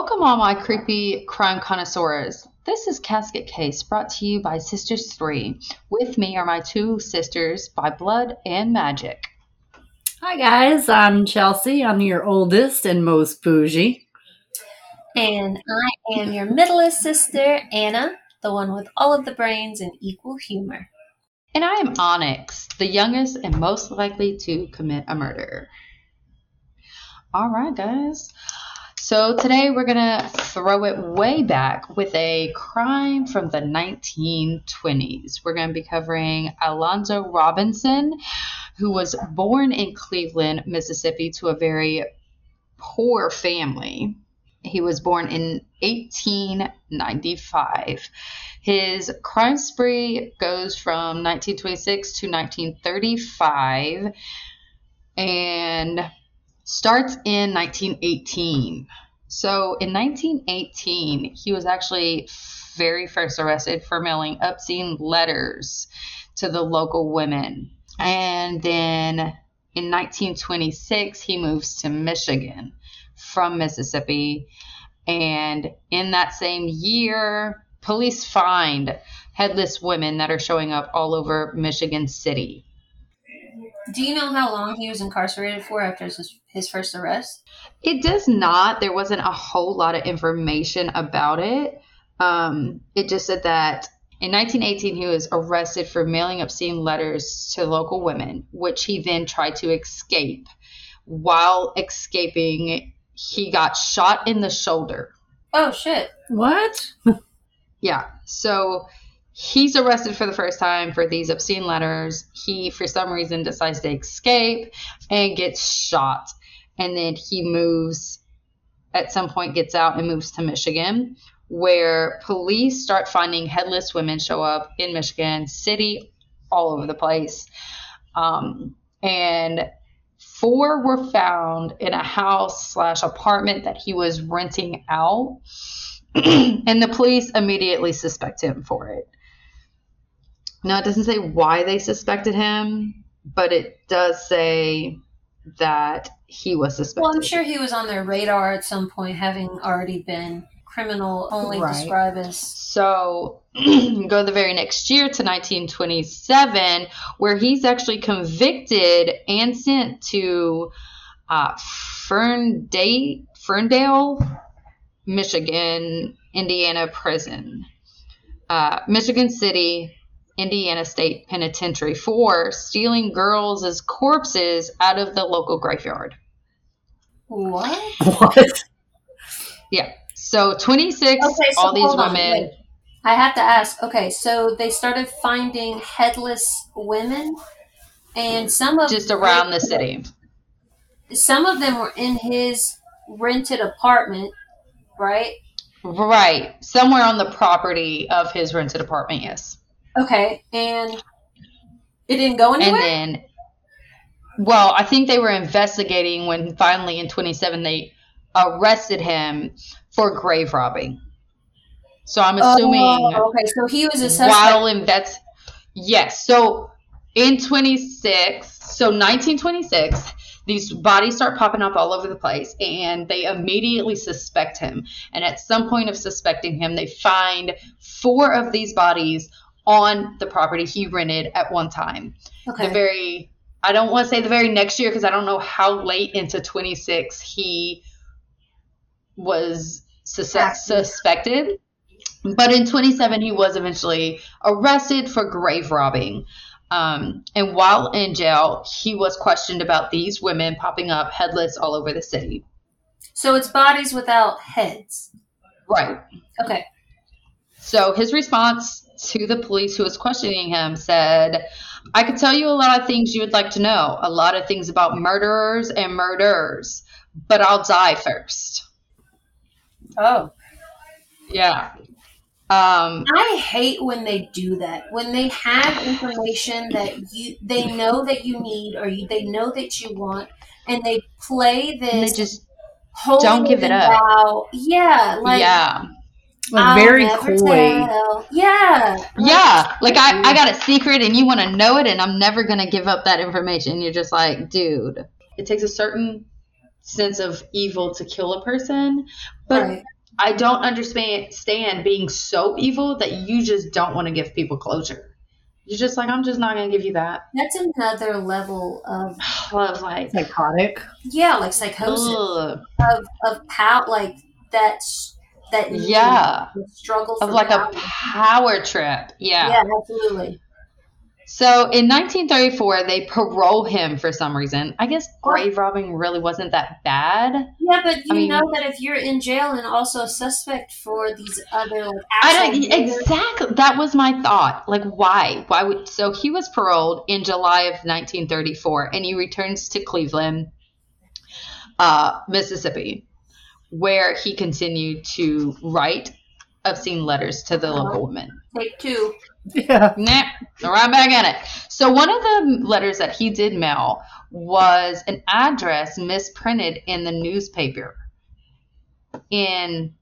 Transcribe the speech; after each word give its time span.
Welcome, 0.00 0.22
all 0.22 0.36
my 0.36 0.54
creepy 0.54 1.24
crime 1.24 1.58
connoisseurs. 1.58 2.46
This 2.64 2.86
is 2.86 3.00
Casket 3.00 3.48
Case 3.48 3.82
brought 3.82 4.08
to 4.10 4.26
you 4.26 4.40
by 4.40 4.58
Sisters 4.58 5.12
3. 5.14 5.60
With 5.90 6.16
me 6.16 6.36
are 6.36 6.44
my 6.44 6.60
two 6.60 7.00
sisters 7.00 7.68
by 7.70 7.90
blood 7.90 8.36
and 8.46 8.72
magic. 8.72 9.24
Hi, 10.20 10.36
guys. 10.36 10.88
I'm 10.88 11.26
Chelsea. 11.26 11.84
I'm 11.84 12.00
your 12.00 12.22
oldest 12.22 12.86
and 12.86 13.04
most 13.04 13.42
bougie. 13.42 14.06
And 15.16 15.58
I 15.58 16.20
am 16.20 16.32
your 16.32 16.46
middleest 16.46 17.00
sister, 17.00 17.58
Anna, 17.72 18.12
the 18.44 18.52
one 18.52 18.72
with 18.72 18.86
all 18.96 19.12
of 19.12 19.24
the 19.24 19.34
brains 19.34 19.80
and 19.80 19.90
equal 20.00 20.36
humor. 20.36 20.88
And 21.56 21.64
I 21.64 21.74
am 21.74 21.94
Onyx, 21.98 22.68
the 22.78 22.86
youngest 22.86 23.38
and 23.42 23.58
most 23.58 23.90
likely 23.90 24.36
to 24.42 24.68
commit 24.68 25.06
a 25.08 25.16
murder. 25.16 25.66
All 27.34 27.48
right, 27.50 27.74
guys. 27.74 28.32
So 29.08 29.32
today 29.34 29.70
we're 29.70 29.86
going 29.86 29.96
to 29.96 30.28
throw 30.28 30.84
it 30.84 30.98
way 30.98 31.42
back 31.42 31.96
with 31.96 32.14
a 32.14 32.52
crime 32.54 33.26
from 33.26 33.48
the 33.48 33.62
1920s. 33.62 35.42
We're 35.42 35.54
going 35.54 35.68
to 35.68 35.72
be 35.72 35.82
covering 35.82 36.54
Alonzo 36.62 37.32
Robinson, 37.32 38.20
who 38.76 38.90
was 38.90 39.16
born 39.30 39.72
in 39.72 39.94
Cleveland, 39.94 40.64
Mississippi, 40.66 41.30
to 41.38 41.48
a 41.48 41.56
very 41.56 42.04
poor 42.76 43.30
family. 43.30 44.14
He 44.62 44.82
was 44.82 45.00
born 45.00 45.28
in 45.28 45.62
1895. 45.80 48.10
His 48.60 49.10
crime 49.22 49.56
spree 49.56 50.34
goes 50.38 50.76
from 50.76 51.24
1926 51.24 52.20
to 52.20 52.30
1935 52.30 54.12
and 55.16 56.10
starts 56.68 57.16
in 57.24 57.54
1918. 57.54 58.86
So 59.26 59.76
in 59.80 59.94
1918, 59.94 61.34
he 61.34 61.50
was 61.50 61.64
actually 61.64 62.28
very 62.76 63.06
first 63.06 63.38
arrested 63.38 63.82
for 63.84 64.00
mailing 64.00 64.36
obscene 64.42 64.98
letters 65.00 65.88
to 66.36 66.50
the 66.50 66.60
local 66.60 67.10
women. 67.10 67.70
And 67.98 68.62
then 68.62 69.18
in 69.74 69.90
1926, 69.90 71.22
he 71.22 71.38
moves 71.38 71.76
to 71.76 71.88
Michigan 71.88 72.74
from 73.16 73.56
Mississippi. 73.56 74.46
And 75.06 75.72
in 75.90 76.10
that 76.10 76.34
same 76.34 76.68
year, 76.68 77.64
police 77.80 78.26
find 78.26 78.98
headless 79.32 79.80
women 79.80 80.18
that 80.18 80.30
are 80.30 80.38
showing 80.38 80.72
up 80.72 80.90
all 80.92 81.14
over 81.14 81.54
Michigan 81.56 82.08
City. 82.08 82.66
Do 83.94 84.02
you 84.02 84.14
know 84.14 84.32
how 84.32 84.52
long 84.52 84.76
he 84.76 84.88
was 84.88 85.00
incarcerated 85.00 85.64
for 85.64 85.80
after 85.80 86.04
his, 86.04 86.38
his 86.46 86.68
first 86.68 86.94
arrest? 86.94 87.48
It 87.82 88.02
does 88.02 88.28
not. 88.28 88.80
There 88.80 88.92
wasn't 88.92 89.20
a 89.20 89.32
whole 89.32 89.76
lot 89.76 89.94
of 89.94 90.04
information 90.04 90.90
about 90.94 91.38
it. 91.38 91.80
Um, 92.20 92.80
it 92.94 93.08
just 93.08 93.26
said 93.26 93.44
that 93.44 93.88
in 94.20 94.32
1918 94.32 94.96
he 94.96 95.06
was 95.06 95.28
arrested 95.32 95.86
for 95.86 96.04
mailing 96.04 96.40
obscene 96.40 96.78
letters 96.78 97.52
to 97.54 97.64
local 97.64 98.02
women, 98.02 98.46
which 98.52 98.84
he 98.84 99.00
then 99.02 99.26
tried 99.26 99.56
to 99.56 99.72
escape. 99.72 100.46
While 101.04 101.72
escaping, 101.76 102.92
he 103.14 103.50
got 103.50 103.76
shot 103.76 104.28
in 104.28 104.40
the 104.40 104.50
shoulder. 104.50 105.12
Oh, 105.54 105.72
shit. 105.72 106.10
What? 106.28 106.92
Yeah. 107.80 108.06
So 108.24 108.86
he's 109.38 109.76
arrested 109.76 110.16
for 110.16 110.26
the 110.26 110.32
first 110.32 110.58
time 110.58 110.92
for 110.92 111.06
these 111.06 111.30
obscene 111.30 111.64
letters. 111.64 112.24
He, 112.32 112.70
for 112.70 112.88
some 112.88 113.12
reason, 113.12 113.44
decides 113.44 113.78
to 113.80 113.90
escape 113.90 114.72
and 115.10 115.36
gets 115.36 115.64
shot. 115.64 116.28
And 116.76 116.96
then 116.96 117.14
he 117.14 117.44
moves, 117.44 118.18
at 118.92 119.12
some 119.12 119.28
point, 119.28 119.54
gets 119.54 119.76
out 119.76 119.96
and 119.96 120.08
moves 120.08 120.32
to 120.32 120.42
Michigan, 120.42 121.14
where 121.46 122.20
police 122.24 122.82
start 122.82 123.06
finding 123.06 123.46
headless 123.46 123.94
women 123.94 124.18
show 124.18 124.42
up 124.42 124.70
in 124.76 124.92
Michigan 124.92 125.46
City, 125.46 126.12
all 126.50 126.72
over 126.72 126.88
the 126.88 126.94
place. 126.94 127.46
Um, 128.16 128.74
and 129.04 129.70
four 130.18 130.84
were 130.84 131.12
found 131.12 131.76
in 131.78 131.94
a 131.94 132.02
house 132.02 132.72
slash 132.72 133.04
apartment 133.04 133.62
that 133.64 133.76
he 133.76 133.94
was 133.94 134.20
renting 134.20 134.84
out. 134.88 135.38
and 136.16 136.82
the 136.82 136.88
police 136.88 137.30
immediately 137.30 137.92
suspect 137.92 138.42
him 138.42 138.64
for 138.64 138.88
it. 138.88 139.08
Now, 140.64 140.78
it 140.78 140.84
doesn't 140.84 141.04
say 141.04 141.18
why 141.18 141.62
they 141.64 141.78
suspected 141.78 142.34
him, 142.34 143.04
but 143.24 143.52
it 143.52 143.78
does 143.88 144.28
say 144.28 144.98
that 145.58 146.08
he 146.26 146.56
was 146.56 146.76
suspected. 146.76 147.02
Well, 147.02 147.14
I'm 147.16 147.22
sure 147.22 147.42
he 147.42 147.58
was 147.58 147.72
on 147.72 147.86
their 147.86 148.04
radar 148.04 148.52
at 148.52 148.64
some 148.64 148.90
point, 148.90 149.16
having 149.16 149.48
already 149.48 150.02
been 150.02 150.46
criminal 150.64 151.28
only 151.32 151.60
Right. 151.60 151.72
described 151.72 152.18
as. 152.18 152.38
So 152.38 153.40
go 153.54 154.22
the 154.24 154.32
very 154.32 154.52
next 154.54 154.90
year 154.90 155.08
to 155.08 155.22
1927, 155.24 156.86
where 157.18 157.36
he's 157.36 157.64
actually 157.64 157.98
convicted 158.00 159.10
and 159.26 159.56
sent 159.56 160.02
to 160.08 160.70
uh, 161.28 161.56
Ferndale, 162.06 163.24
Ferndale, 163.40 164.18
Michigan, 165.06 166.16
Indiana 166.32 166.88
prison, 166.88 167.64
uh, 168.48 168.80
Michigan 168.86 169.30
City, 169.30 169.94
Indiana 170.38 170.84
State 170.84 171.26
Penitentiary 171.28 171.94
for 171.94 172.50
stealing 172.52 173.12
girls 173.12 173.64
as 173.64 173.80
corpses 173.80 174.70
out 174.80 174.98
of 174.98 175.14
the 175.14 175.24
local 175.24 175.58
graveyard. 175.58 176.14
What? 177.26 177.78
What? 178.04 178.64
Yeah. 179.70 179.92
So 180.14 180.56
26, 180.56 181.24
Okay, 181.24 181.34
so 181.52 181.60
all 181.60 181.74
these 181.74 181.84
hold 181.84 182.00
on, 182.00 182.12
women. 182.14 182.32
wait. 182.44 182.50
I 183.04 183.14
have 183.14 183.34
to 183.34 183.40
ask. 183.40 183.82
Okay, 183.82 184.10
so 184.10 184.54
they 184.58 184.70
started 184.70 185.08
finding 185.08 185.78
headless 185.80 186.68
women, 186.74 187.36
and 188.16 188.50
some 188.50 188.78
of 188.78 188.88
just 188.90 189.10
around 189.10 189.50
the 189.50 189.60
city. 189.60 190.04
some 191.12 191.46
of 191.46 191.60
them 191.60 191.78
were 191.78 191.92
in 191.96 192.16
his 192.16 192.76
rented 193.08 193.60
apartment, 193.60 194.32
right? 194.98 195.32
Right. 195.84 196.56
Somewhere 196.64 197.04
on 197.04 197.18
the 197.18 197.30
property 197.30 198.08
of 198.10 198.32
his 198.32 198.52
rented 198.54 198.80
apartment, 198.80 199.22
yes. 199.22 199.58
Okay, 200.00 200.44
and 200.52 201.02
it 202.06 202.16
didn't 202.16 202.36
go 202.36 202.54
anywhere. 202.54 202.80
And 202.80 203.14
then, 203.14 203.24
well, 204.38 204.74
I 204.76 204.84
think 204.84 205.08
they 205.08 205.18
were 205.18 205.30
investigating 205.30 206.26
when 206.26 206.56
finally 206.56 206.98
in 206.98 207.08
27 207.08 207.62
they 207.62 207.92
arrested 208.36 209.00
him 209.00 209.54
for 209.90 210.18
grave 210.20 210.52
robbing. 210.54 211.00
So 212.04 212.22
I'm 212.22 212.38
oh, 212.40 212.54
assuming 212.54 212.80
Oh, 212.80 213.30
okay, 213.30 213.46
so 213.46 213.66
he 213.66 213.86
was 213.86 214.00
a 214.00 214.08
suspect. 214.08 214.30
while 214.30 214.66
in 214.66 214.86
vets, 214.86 215.18
yes. 215.74 216.26
So 216.26 216.70
in 217.14 217.38
26, 217.38 218.46
so 218.46 218.86
1926, 218.86 220.14
these 220.46 220.72
bodies 220.72 221.16
start 221.16 221.36
popping 221.36 221.60
up 221.60 221.76
all 221.76 221.92
over 221.92 222.08
the 222.08 222.16
place, 222.16 222.54
and 222.60 223.06
they 223.08 223.24
immediately 223.24 223.94
suspect 223.94 224.56
him. 224.56 224.86
And 225.12 225.22
at 225.22 225.40
some 225.40 225.68
point 225.68 225.90
of 225.90 225.96
suspecting 225.96 226.58
him, 226.58 226.74
they 226.74 226.86
find 226.86 227.54
four 227.80 228.32
of 228.32 228.52
these 228.52 228.72
bodies 228.72 229.28
on 229.68 230.16
the 230.18 230.26
property 230.26 230.64
he 230.64 230.86
rented 230.88 231.30
at 231.34 231.52
one 231.52 231.68
time. 231.68 232.14
Okay. 232.48 232.66
The 232.66 232.72
very, 232.72 233.30
I 233.62 233.72
don't 233.72 233.90
want 233.90 234.06
to 234.06 234.08
say 234.08 234.22
the 234.22 234.28
very 234.28 234.48
next 234.48 234.80
year 234.80 234.88
because 234.88 235.04
I 235.04 235.10
don't 235.10 235.26
know 235.26 235.38
how 235.38 235.82
late 235.84 236.14
into 236.14 236.40
26 236.40 237.20
he 237.20 237.84
was 239.16 239.84
sus- 240.04 240.64
suspected. 240.64 241.60
But 242.36 242.50
in 242.52 242.64
27, 242.64 243.20
he 243.20 243.30
was 243.30 243.56
eventually 243.56 244.20
arrested 244.42 245.10
for 245.10 245.30
grave 245.30 245.70
robbing. 245.70 246.24
Um, 246.70 247.24
and 247.34 247.54
while 247.54 247.90
in 247.92 248.14
jail, 248.14 248.64
he 248.80 248.94
was 248.94 249.16
questioned 249.16 249.60
about 249.60 249.90
these 249.90 250.22
women 250.22 250.56
popping 250.56 250.90
up 250.90 251.12
headless 251.12 251.58
all 251.58 251.74
over 251.74 251.92
the 251.92 252.02
city. 252.02 252.44
so 253.12 253.34
it's 253.34 253.48
bodies 253.48 253.92
without 253.92 254.40
heads. 254.40 255.10
Right. 255.68 256.00
Okay. 256.42 256.64
So 257.58 257.92
his 257.92 258.12
response 258.14 258.87
to 258.98 259.26
the 259.26 259.36
police 259.36 259.76
who 259.76 259.84
was 259.84 259.96
questioning 259.96 260.48
him 260.48 260.76
said, 260.76 261.46
I 261.94 262.02
could 262.04 262.16
tell 262.18 262.34
you 262.34 262.48
a 262.48 262.50
lot 262.50 262.80
of 262.80 262.86
things 262.86 263.14
you 263.14 263.20
would 263.22 263.32
like 263.32 263.50
to 263.50 263.60
know, 263.60 263.98
a 264.02 264.10
lot 264.10 264.36
of 264.36 264.46
things 264.46 264.68
about 264.68 264.98
murderers 264.98 265.70
and 265.70 265.94
murderers, 265.94 266.82
but 267.28 267.40
I'll 267.40 267.62
die 267.62 267.94
first. 267.94 268.66
Oh. 269.98 270.32
Yeah. 271.30 271.72
Um, 272.50 273.04
I 273.14 273.36
hate 273.44 273.82
when 273.84 274.04
they 274.04 274.30
do 274.32 274.56
that. 274.56 274.84
When 274.90 275.12
they 275.12 275.28
have 275.28 275.86
information 275.86 276.70
that 276.70 276.96
you 277.12 277.36
they 277.42 277.66
know 277.76 278.06
that 278.06 278.24
you 278.24 278.40
need 278.40 278.74
or 278.76 278.88
you, 278.88 279.06
they 279.06 279.24
know 279.24 279.52
that 279.52 279.80
you 279.80 279.94
want, 279.94 280.30
and 280.66 280.82
they 280.82 281.02
play 281.20 281.72
and 281.72 281.82
they 281.82 282.00
this 282.00 282.16
just, 282.16 282.46
don't 283.20 283.44
give 283.44 283.62
it 283.62 283.70
up. 283.70 283.90
thou- 283.90 284.46
Yeah, 284.54 285.20
like 285.22 285.40
yeah. 285.40 285.84
Like 286.50 286.78
very 286.78 287.04
never 287.04 287.36
coy. 287.36 287.84
tell. 287.86 288.26
Yeah. 288.30 288.96
Yeah, 289.18 289.76
like 289.82 289.96
I, 289.96 290.20
I 290.22 290.34
got 290.34 290.48
a 290.48 290.52
mm. 290.52 290.62
secret 290.62 291.02
and 291.02 291.16
you 291.16 291.26
want 291.26 291.40
to 291.40 291.50
know 291.56 291.76
it, 291.78 291.86
and 291.86 292.00
I'm 292.00 292.18
never 292.18 292.44
going 292.44 292.58
to 292.58 292.66
give 292.70 292.86
up 292.86 293.04
that 293.04 293.20
information. 293.20 293.80
You're 293.80 293.92
just 293.92 294.12
like, 294.12 294.48
dude. 294.50 295.06
It 295.36 295.46
takes 295.46 295.62
a 295.62 295.68
certain 295.68 296.24
sense 296.80 297.18
of 297.20 297.42
evil 297.52 297.94
to 297.94 298.04
kill 298.04 298.32
a 298.34 298.44
person, 298.44 299.06
but 299.48 299.62
Right. 299.62 299.82
I 300.18 300.32
don't 300.32 300.62
understand 300.62 301.32
stand 301.32 301.84
being 301.84 302.08
so 302.08 302.56
evil 302.58 302.96
that 302.98 303.12
you 303.12 303.44
just 303.44 303.72
don't 303.72 303.94
want 303.94 304.08
to 304.08 304.12
give 304.14 304.34
people 304.34 304.56
closure. 304.56 305.14
You're 305.64 305.78
just 305.78 305.96
like, 305.96 306.08
I'm 306.08 306.24
just 306.24 306.40
not 306.40 306.56
going 306.56 306.70
to 306.70 306.76
give 306.76 306.84
you 306.84 306.94
that. 306.94 307.26
That's 307.34 307.54
another 307.56 308.16
level 308.16 308.82
of 308.86 309.16
I 309.52 309.70
was 309.70 309.82
like, 309.82 310.10
Psychotic. 310.10 310.80
yeah, 311.04 311.36
like 311.36 311.52
psychosis 311.52 312.16
ugh. 312.18 312.58
of 312.80 313.04
of 313.26 313.46
power, 313.48 313.84
like 313.86 314.16
that 314.50 314.80
that 315.52 315.72
yeah, 315.72 316.48
the 316.54 316.66
struggle 316.72 317.16
of 317.20 317.30
like 317.30 317.50
a 317.50 317.70
power. 317.72 317.72
power 317.72 318.64
trip. 318.64 319.12
yeah, 319.18 319.48
yeah, 319.48 319.64
absolutely. 319.80 320.40
So 321.30 321.64
in 321.64 321.88
1934, 321.88 322.84
they 322.84 323.04
parole 323.04 323.64
him 323.64 323.98
for 323.98 324.12
some 324.12 324.34
reason. 324.34 324.74
I 324.78 324.86
guess 324.86 325.06
grave 325.20 325.58
robbing 325.58 325.94
really 325.94 326.20
wasn't 326.20 326.52
that 326.52 326.82
bad. 326.84 327.34
Yeah, 327.60 327.82
but 327.84 327.96
you 327.96 328.02
I 328.10 328.14
mean- 328.14 328.28
know 328.30 328.40
that 328.54 328.64
if 328.64 328.80
you're 328.80 328.94
in 328.96 329.20
jail 329.20 329.52
and 329.52 329.66
also 329.66 330.04
a 330.04 330.08
suspect 330.08 330.72
for 330.72 331.14
these 331.14 331.44
other 331.52 331.84
like 331.84 331.96
I 332.22 332.50
don't 332.50 332.72
exactly. 332.72 333.54
That 333.56 333.76
was 333.76 333.94
my 333.94 334.22
thought. 334.22 334.66
Like, 334.68 334.84
why? 334.84 335.44
Why 335.48 335.64
would? 335.64 335.86
So 335.86 336.12
he 336.14 336.30
was 336.30 336.48
paroled 336.48 337.04
in 337.08 337.24
July 337.24 337.64
of 337.64 337.74
1934, 337.84 338.94
and 338.94 339.04
he 339.04 339.14
returns 339.14 339.68
to 339.70 339.84
Cleveland, 339.84 340.46
uh, 341.78 342.20
Mississippi, 342.28 343.06
where 343.70 344.14
he 344.14 344.34
continued 344.34 345.04
to 345.04 345.54
write 345.62 346.12
obscene 346.64 347.04
letters 347.04 347.42
to 347.44 347.56
the 347.58 347.70
local 347.70 348.02
woman. 348.06 348.28
take 348.56 348.78
two. 348.78 349.14
Yeah. 349.54 349.94
Nah, 349.96 350.22
right 350.62 350.90
back 350.92 351.10
in 351.10 351.24
it. 351.24 351.36
So 351.70 351.90
one 351.90 352.10
of 352.10 352.20
the 352.22 352.60
letters 352.66 352.98
that 352.98 353.16
he 353.16 353.30
did 353.30 353.54
mail 353.54 354.02
was 354.30 355.02
an 355.06 355.22
address 355.28 355.96
misprinted 355.96 356.82
in 356.86 357.04
the 357.04 357.12
newspaper. 357.12 357.94
In 359.30 359.94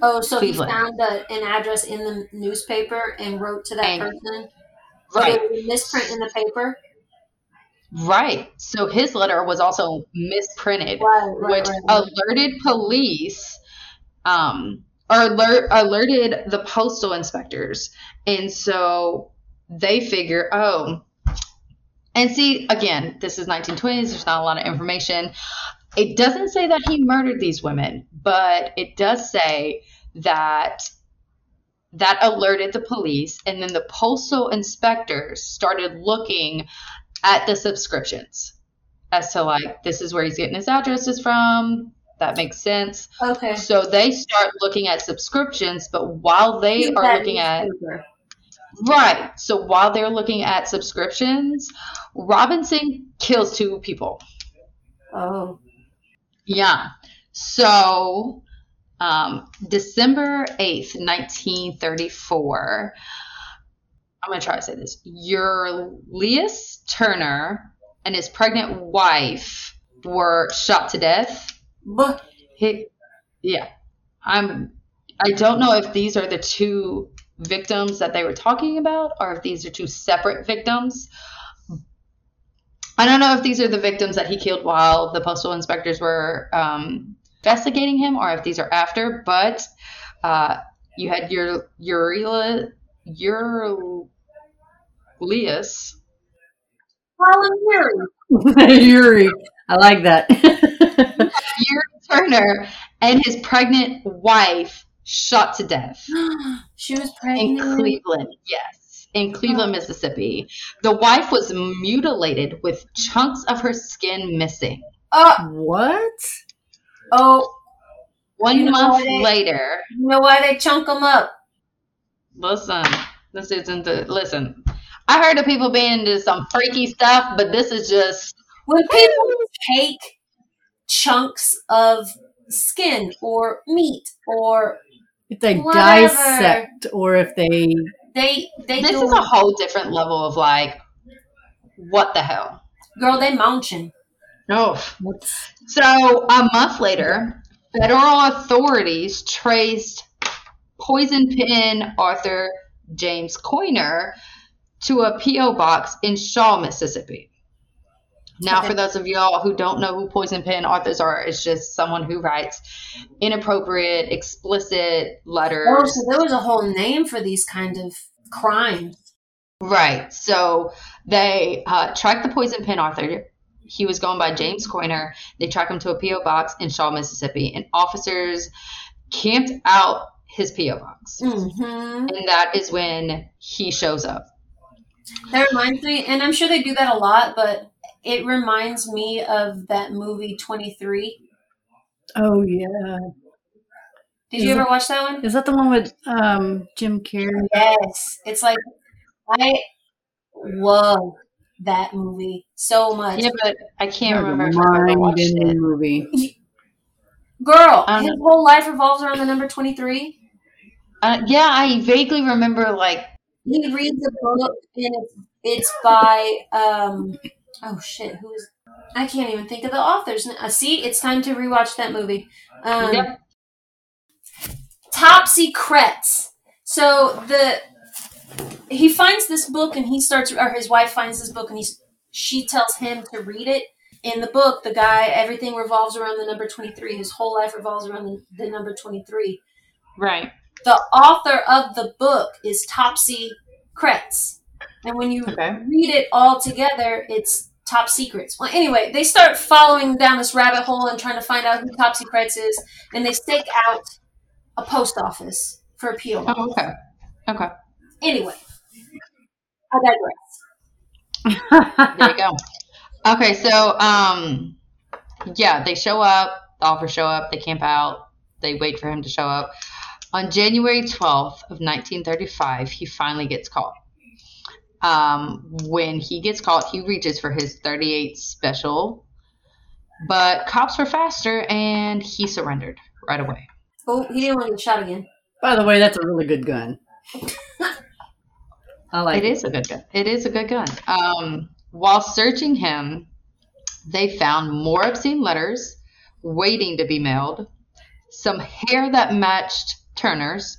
Oh, 0.00 0.20
so 0.20 0.38
Cleveland. 0.38 0.70
he 0.70 0.76
found 0.76 1.00
a, 1.00 1.32
an 1.32 1.42
address 1.44 1.84
in 1.84 1.98
the 2.00 2.28
newspaper 2.32 3.16
and 3.18 3.40
wrote 3.40 3.64
to 3.66 3.74
that 3.76 3.84
And- 3.86 4.02
person. 4.02 4.48
Right, 5.14 5.40
it 5.42 5.50
was 5.50 5.64
a 5.64 5.66
misprint 5.66 6.10
in 6.10 6.18
the 6.18 6.30
paper. 6.34 6.76
Right. 7.92 8.50
So 8.56 8.86
his 8.86 9.14
letter 9.14 9.44
was 9.44 9.60
also 9.60 10.04
misprinted, 10.14 11.00
Right, 11.00 11.34
right, 11.36 11.50
which 11.50 11.68
right, 11.68 11.82
alerted 11.88 12.60
police, 12.62 13.58
um, 14.24 14.84
or 15.10 15.22
alert 15.22 15.68
alerted 15.70 16.50
the 16.50 16.64
postal 16.64 17.12
inspectors, 17.12 17.90
and 18.26 18.52
so 18.52 19.32
they 19.70 20.00
figure, 20.00 20.48
oh, 20.52 21.02
and 22.14 22.30
see 22.30 22.66
again, 22.68 23.16
this 23.20 23.38
is 23.38 23.46
1920s. 23.46 24.10
There's 24.10 24.26
not 24.26 24.40
a 24.40 24.44
lot 24.44 24.58
of 24.58 24.66
information. 24.66 25.30
It 25.96 26.16
doesn't 26.16 26.48
say 26.50 26.66
that 26.66 26.82
he 26.86 27.02
murdered 27.02 27.40
these 27.40 27.62
women, 27.62 28.06
but 28.12 28.72
it 28.76 28.96
does 28.96 29.30
say 29.30 29.82
that 30.16 30.82
that 31.92 32.18
alerted 32.20 32.72
the 32.72 32.80
police, 32.80 33.38
and 33.46 33.62
then 33.62 33.72
the 33.72 33.86
postal 33.88 34.48
inspectors 34.48 35.42
started 35.42 35.98
looking 36.00 36.66
at 37.24 37.46
the 37.46 37.56
subscriptions 37.56 38.54
as 39.12 39.32
to 39.32 39.42
like 39.42 39.82
this 39.82 40.00
is 40.00 40.12
where 40.12 40.24
he's 40.24 40.36
getting 40.36 40.54
his 40.54 40.68
addresses 40.68 41.20
from. 41.20 41.92
That 42.18 42.36
makes 42.36 42.60
sense. 42.60 43.08
Okay. 43.22 43.54
So 43.54 43.82
they 43.82 44.10
start 44.10 44.50
looking 44.60 44.88
at 44.88 45.02
subscriptions, 45.02 45.88
but 45.88 46.16
while 46.16 46.58
they 46.60 46.92
are 46.92 47.18
looking 47.18 47.38
at 47.38 47.68
right, 48.88 49.30
so 49.36 49.64
while 49.64 49.92
they're 49.92 50.10
looking 50.10 50.42
at 50.42 50.68
subscriptions, 50.68 51.72
Robinson 52.14 53.06
kills 53.20 53.56
two 53.56 53.78
people. 53.80 54.20
Oh. 55.12 55.60
Yeah. 56.44 56.88
So, 57.32 58.42
um, 59.00 59.48
December 59.68 60.44
8th, 60.58 60.96
1934. 60.96 62.94
I'm 64.22 64.30
going 64.30 64.40
to 64.40 64.46
try 64.46 64.56
to 64.56 64.62
say 64.62 64.74
this. 64.74 65.00
Eulius 65.04 66.84
Turner 66.88 67.72
and 68.04 68.14
his 68.14 68.28
pregnant 68.28 68.80
wife 68.80 69.78
were 70.04 70.48
shot 70.52 70.90
to 70.90 70.98
death. 70.98 71.60
But 71.84 72.22
He, 72.56 72.86
yeah. 73.42 73.68
I'm, 74.24 74.72
I 75.20 75.30
don't 75.32 75.60
know 75.60 75.74
if 75.74 75.92
these 75.92 76.16
are 76.16 76.26
the 76.26 76.38
two 76.38 77.10
victims 77.38 78.00
that 78.00 78.12
they 78.12 78.24
were 78.24 78.32
talking 78.32 78.78
about 78.78 79.12
or 79.20 79.32
if 79.34 79.42
these 79.42 79.64
are 79.64 79.70
two 79.70 79.86
separate 79.86 80.46
victims. 80.46 81.08
I 82.98 83.06
don't 83.06 83.20
know 83.20 83.34
if 83.34 83.42
these 83.44 83.60
are 83.60 83.68
the 83.68 83.78
victims 83.78 84.16
that 84.16 84.26
he 84.26 84.36
killed 84.36 84.64
while 84.64 85.12
the 85.12 85.20
postal 85.20 85.52
inspectors 85.52 86.00
were 86.00 86.48
um, 86.52 87.14
investigating 87.44 87.96
him 87.96 88.16
or 88.16 88.32
if 88.32 88.42
these 88.42 88.58
are 88.58 88.68
after, 88.72 89.22
but 89.24 89.64
uh, 90.24 90.56
you 90.96 91.08
had 91.08 91.30
your 91.30 91.70
Urila, 91.80 92.72
Eulius. 93.08 94.08
Colin 97.20 97.52
Yuri. 97.70 98.84
Yuri. 98.84 99.28
I 99.68 99.74
like 99.76 100.02
that. 100.04 100.30
Yuri 101.58 101.84
Turner 102.10 102.68
and 103.00 103.22
his 103.24 103.36
pregnant 103.36 104.04
wife 104.06 104.86
shot 105.04 105.54
to 105.56 105.64
death. 105.64 106.06
she 106.76 106.94
was 106.94 107.12
pregnant. 107.20 107.60
in. 107.60 107.76
Cleveland, 107.76 108.28
yes, 108.46 109.08
in 109.14 109.32
oh. 109.34 109.38
Cleveland, 109.38 109.72
Mississippi. 109.72 110.48
The 110.82 110.92
wife 110.96 111.30
was 111.32 111.52
mutilated 111.52 112.60
with 112.62 112.84
chunks 112.94 113.44
of 113.48 113.60
her 113.60 113.72
skin 113.72 114.38
missing. 114.38 114.82
Oh, 115.12 115.34
what? 115.52 116.12
oh, 117.12 117.54
One 118.36 118.58
You 118.58 118.64
know 118.66 118.70
month 118.70 119.04
they- 119.04 119.22
later, 119.22 119.80
you 119.90 120.06
know 120.06 120.20
why 120.20 120.40
they 120.40 120.56
chunk 120.58 120.86
them 120.86 121.02
up? 121.02 121.32
Listen, 122.38 122.84
this 123.32 123.50
isn't 123.50 123.84
the 123.84 124.04
listen. 124.08 124.64
I 125.08 125.22
heard 125.22 125.38
of 125.38 125.44
people 125.44 125.70
being 125.70 126.00
into 126.00 126.20
some 126.20 126.46
freaky 126.50 126.86
stuff, 126.86 127.34
but 127.36 127.52
this 127.52 127.70
is 127.72 127.88
just 127.88 128.34
When 128.66 128.82
people 128.88 129.24
take 129.76 129.98
chunks 130.88 131.54
of 131.68 132.06
skin 132.48 133.12
or 133.22 133.60
meat 133.66 134.04
or 134.26 134.78
If 135.30 135.40
they 135.40 135.56
Whatever. 135.58 135.78
dissect 136.08 136.86
or 136.92 137.16
if 137.16 137.34
they 137.36 137.74
they 138.14 138.48
they 138.66 138.80
this 138.82 138.92
do 138.92 139.04
is 139.04 139.12
a 139.12 139.22
whole 139.22 139.52
different 139.56 139.92
level 139.92 140.24
of 140.26 140.36
like, 140.36 140.78
what 141.90 142.14
the 142.14 142.22
hell? 142.22 142.62
girl 143.00 143.18
they 143.18 143.34
munching. 143.34 143.92
Oh, 144.50 144.82
what's 145.00 145.52
So 145.66 146.26
a 146.28 146.48
month 146.54 146.80
later, 146.80 147.42
federal 147.78 148.20
authorities 148.32 149.22
traced 149.22 150.04
poison 150.88 151.28
pen 151.36 151.94
author 151.98 152.50
James 152.94 153.36
Coiner 153.36 154.14
to 154.84 155.00
a 155.02 155.18
P.O. 155.18 155.52
box 155.52 155.96
in 156.02 156.16
Shaw, 156.16 156.58
Mississippi. 156.58 157.30
Now, 158.40 158.60
Okay. 158.60 158.68
for 158.68 158.74
those 158.74 158.96
of 158.96 159.06
y'all 159.06 159.40
who 159.40 159.54
don't 159.54 159.80
know 159.80 159.94
who 159.98 160.08
poison 160.08 160.42
pen 160.42 160.64
authors 160.64 161.00
are, 161.00 161.20
it's 161.20 161.44
just 161.44 161.74
someone 161.74 162.04
who 162.04 162.20
writes 162.20 162.60
inappropriate, 163.20 164.10
explicit 164.10 165.20
letters. 165.26 165.66
Oh, 165.68 165.84
so 165.84 166.00
there 166.08 166.22
was 166.22 166.32
a 166.32 166.38
whole 166.38 166.62
name 166.62 167.04
for 167.04 167.20
these 167.20 167.44
kind 167.44 167.76
of 167.76 167.92
crimes. 168.30 168.96
Right. 169.60 170.12
So 170.12 170.72
they 171.04 171.64
uh, 171.66 171.94
tracked 171.96 172.26
the 172.26 172.32
poison 172.32 172.64
pen 172.64 172.78
author. 172.78 173.24
He 173.64 173.84
was 173.84 173.98
going 173.98 174.18
by 174.18 174.32
James 174.34 174.66
Coiner. 174.66 175.14
They 175.40 175.48
track 175.48 175.68
him 175.68 175.80
to 175.80 175.90
a 175.90 175.98
P.O. 175.98 176.22
box 176.22 176.54
in 176.60 176.70
Shaw, 176.70 176.90
Mississippi, 176.90 177.52
and 177.54 177.66
officers 177.74 178.48
camped 179.10 179.50
out 179.64 180.06
his 180.28 180.50
P.O. 180.52 180.78
box. 180.78 181.20
hmm 181.22 181.60
And 181.60 182.28
that 182.28 182.52
is 182.54 182.70
when 182.70 183.28
he 183.38 183.70
shows 183.70 184.04
up. 184.04 184.26
That 185.32 185.48
reminds 185.50 185.82
me, 185.82 186.04
and 186.04 186.22
I'm 186.22 186.32
sure 186.32 186.48
they 186.48 186.62
do 186.62 186.74
that 186.74 186.94
a 186.94 186.98
lot, 186.98 187.34
but 187.34 187.70
it 188.04 188.26
reminds 188.26 188.90
me 188.92 189.22
of 189.24 189.66
that 189.68 189.92
movie 189.92 190.36
23. 190.36 191.18
oh 192.16 192.42
yeah. 192.42 192.66
Did 194.30 194.38
Is 194.38 194.44
you 194.44 194.50
it- 194.50 194.58
ever 194.58 194.66
watch 194.68 194.88
that 194.88 195.02
one? 195.02 195.24
Is 195.24 195.32
that 195.32 195.46
the 195.46 195.52
one 195.52 195.70
with 195.70 195.94
um 196.06 196.68
Jim 196.76 197.00
Carrey? 197.00 197.46
Yes. 197.54 198.18
It's 198.26 198.42
like, 198.42 198.58
I 199.30 199.54
love 200.36 201.14
that 201.60 201.94
movie 201.94 202.46
so 202.54 202.94
much. 202.94 203.22
Yeah, 203.22 203.30
but 203.42 203.56
I 203.80 203.86
can't 203.88 204.16
That 204.16 204.36
was 204.36 204.56
a 204.56 204.60
remember 204.60 204.60
if 204.62 204.70
I 204.72 204.76
ever 204.90 204.98
watched 204.98 205.18
mind-bending 205.34 205.56
it. 205.56 205.60
movie. 205.60 206.06
Girl, 207.42 207.84
Um, 207.86 208.02
his 208.04 208.16
whole 208.20 208.44
life 208.44 208.66
revolves 208.66 209.02
around 209.02 209.18
the 209.18 209.24
number 209.26 209.46
23. 209.46 210.18
Uh, 211.02 211.20
yeah, 211.26 211.48
I 211.52 211.80
vaguely 211.82 212.22
remember 212.22 212.72
like 212.72 213.06
He 213.44 213.72
reads 213.72 214.04
a 214.06 214.10
book, 214.20 214.52
and 214.76 214.94
it's, 214.96 215.14
it's 215.44 215.72
by, 215.82 216.38
um, 216.52 217.16
oh 217.62 217.78
shit, 217.80 218.16
who 218.16 218.34
is, 218.34 218.50
I 218.96 219.06
can't 219.06 219.32
even 219.32 219.46
think 219.46 219.64
of 219.64 219.70
the 219.70 219.80
authors. 219.80 220.26
Uh, 220.26 220.48
see, 220.48 220.82
it's 220.84 221.00
time 221.00 221.22
to 221.22 221.34
rewatch 221.34 221.76
that 221.76 221.92
movie. 221.92 222.28
Um, 222.64 222.92
Yep. 222.92 223.20
Topsy 224.92 225.52
Kretts. 225.52 226.30
So 226.64 227.22
the 227.28 227.60
he 228.70 228.88
finds 228.88 229.28
this 229.28 229.48
book 229.48 229.76
and 229.76 229.86
he 229.86 230.00
starts, 230.00 230.32
or 230.32 230.52
his 230.52 230.68
wife 230.68 230.90
finds 230.90 231.20
this 231.20 231.30
book 231.30 231.48
and 231.48 231.58
he's 231.58 231.80
she 232.10 232.46
tells 232.46 232.76
him 232.76 233.04
to 233.12 233.20
read 233.20 233.48
it. 233.48 233.64
In 234.02 234.20
the 234.20 234.28
book, 234.28 234.62
the 234.62 234.72
guy 234.72 235.06
everything 235.06 235.54
revolves 235.54 235.96
around 235.96 236.18
the 236.18 236.26
number 236.26 236.46
twenty 236.46 236.72
three. 236.72 236.96
His 236.96 237.10
whole 237.10 237.34
life 237.34 237.54
revolves 237.54 237.86
around 237.88 238.06
the, 238.06 238.22
the 238.44 238.50
number 238.50 238.74
twenty 238.74 239.04
three. 239.08 239.40
Right. 239.98 240.30
The 240.64 240.74
author 240.92 241.40
of 241.48 241.74
the 241.74 241.94
book 241.98 242.30
is 242.44 242.66
Topsy 242.66 243.30
Kretts, 243.76 244.38
and 244.84 244.96
when 244.96 245.10
you 245.12 245.24
Okay. 245.26 245.56
read 245.68 245.90
it 245.94 246.08
all 246.12 246.40
together, 246.40 247.06
it's 247.08 247.50
top 247.68 247.88
secrets. 247.88 248.38
Well, 248.40 248.50
anyway, 248.52 248.90
they 248.92 249.04
start 249.04 249.36
following 249.36 249.96
down 249.96 250.18
this 250.18 250.34
rabbit 250.34 250.64
hole 250.64 250.86
and 250.88 250.98
trying 250.98 251.14
to 251.16 251.20
find 251.22 251.46
out 251.46 251.60
who 251.60 251.68
Topsy 251.76 252.04
Kretts 252.06 252.36
is, 252.38 252.62
and 252.94 253.04
they 253.04 253.12
stake 253.12 253.46
out 253.66 253.82
a 254.56 254.62
post 254.64 254.96
office 254.98 255.62
for 255.76 255.90
a 255.90 255.96
P.O. 255.96 256.24
Oh, 256.26 256.50
okay. 256.50 256.70
Okay. 257.28 257.48
Anyway, 258.02 258.34
I 259.72 259.78
digress. 259.84 260.28
There 261.98 262.10
you 262.10 262.16
go. 262.16 262.36
Okay, 263.14 263.34
so 263.34 263.78
um 263.78 264.56
yeah, 265.34 265.64
they 265.64 265.74
show 265.74 266.00
up, 266.00 266.30
the 266.60 266.66
offers 266.66 266.92
show 266.92 267.06
up, 267.06 267.30
they 267.30 267.38
camp 267.38 267.62
out, 267.62 268.08
they 268.40 268.54
wait 268.56 268.78
for 268.78 268.90
him 268.90 269.02
to 269.02 269.08
show 269.08 269.24
up. 269.24 269.50
On 270.12 270.30
January 270.30 270.82
12th 270.82 271.42
of 271.50 271.60
1935, 271.60 272.70
he 272.70 272.86
finally 272.86 273.26
gets 273.26 273.48
caught. 273.48 273.74
Um, 274.80 275.44
when 275.64 275.98
he 275.98 276.20
gets 276.20 276.40
caught, 276.40 276.68
he 276.68 276.80
reaches 276.86 277.18
for 277.18 277.30
his 277.32 277.58
38 277.60 278.16
special, 278.16 279.06
but 280.06 280.46
cops 280.46 280.78
were 280.78 280.86
faster 280.86 281.44
and 281.48 282.02
he 282.02 282.26
surrendered 282.26 282.78
right 283.08 283.20
away. 283.20 283.48
Oh, 283.86 284.04
he 284.04 284.20
didn't 284.20 284.36
want 284.36 284.46
to 284.48 284.52
get 284.52 284.60
shot 284.60 284.82
again. 284.82 285.06
By 285.42 285.56
the 285.56 285.64
way, 285.64 285.78
that's 285.78 285.96
a 285.96 286.06
really 286.06 286.26
good 286.26 286.46
gun. 286.46 286.78
I 288.92 289.02
like 289.02 289.18
It 289.18 289.24
is 289.24 289.44
a 289.44 289.50
good 289.50 289.68
gun. 289.68 289.84
It 289.92 290.06
is 290.06 290.26
a 290.26 290.30
good 290.30 290.48
gun. 290.48 290.68
Um, 290.86 291.50
while 291.70 292.00
searching 292.00 292.54
him, 292.54 293.06
they 293.86 294.16
found 294.16 294.52
more 294.52 294.82
obscene 294.82 295.20
letters 295.22 295.76
waiting 296.22 296.76
to 296.78 296.84
be 296.86 296.98
mailed, 296.98 297.46
some 298.10 298.38
hair 298.38 298.90
that 298.90 299.14
matched 299.14 299.76
Turner's, 299.94 300.58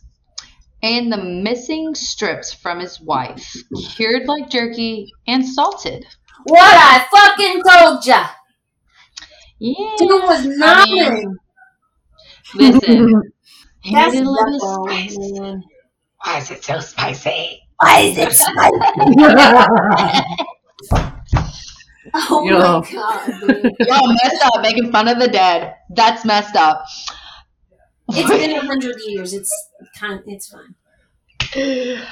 and 0.82 1.12
the 1.12 1.18
missing 1.18 1.94
strips 1.96 2.54
from 2.54 2.80
his 2.80 3.02
wife, 3.02 3.54
cured 3.96 4.28
like 4.28 4.50
jerky 4.50 5.12
and 5.28 5.46
salted. 5.46 6.06
What 6.46 6.62
I 6.62 7.06
fucking 7.12 7.64
told 7.64 8.06
ya! 8.06 8.28
Yeah. 9.60 9.96
Dude 9.98 10.24
was 10.24 10.46
I 10.46 10.56
not. 10.56 10.88
mean, 10.88 11.38
listen. 12.56 13.22
he 13.82 13.94
That's 13.94 14.14
needed 14.14 14.26
a 14.26 14.30
little 14.30 14.60
ghetto, 14.60 14.84
spice. 14.88 15.18
Why 16.24 16.38
is 16.38 16.52
it 16.52 16.64
so 16.64 16.80
spicy? 16.80 17.62
Why 17.80 18.00
is 18.00 18.18
it 18.18 18.34
spicy? 18.34 18.72
Oh 22.14 22.44
Yo. 22.44 22.82
my 22.82 22.92
god, 22.92 23.40
dude. 23.42 23.76
Y'all 23.88 24.08
messed 24.08 24.46
up 24.46 24.62
making 24.62 24.92
fun 24.92 25.08
of 25.08 25.20
the 25.20 25.28
dead. 25.28 25.76
That's 25.92 26.26
messed 26.26 26.56
up. 26.56 26.86
It's 28.10 28.30
been 28.30 28.58
a 28.58 28.62
hundred 28.62 28.96
years. 29.06 29.34
It's 29.34 29.52
kind. 30.00 30.22
It's 30.26 30.50
fine. 30.50 30.76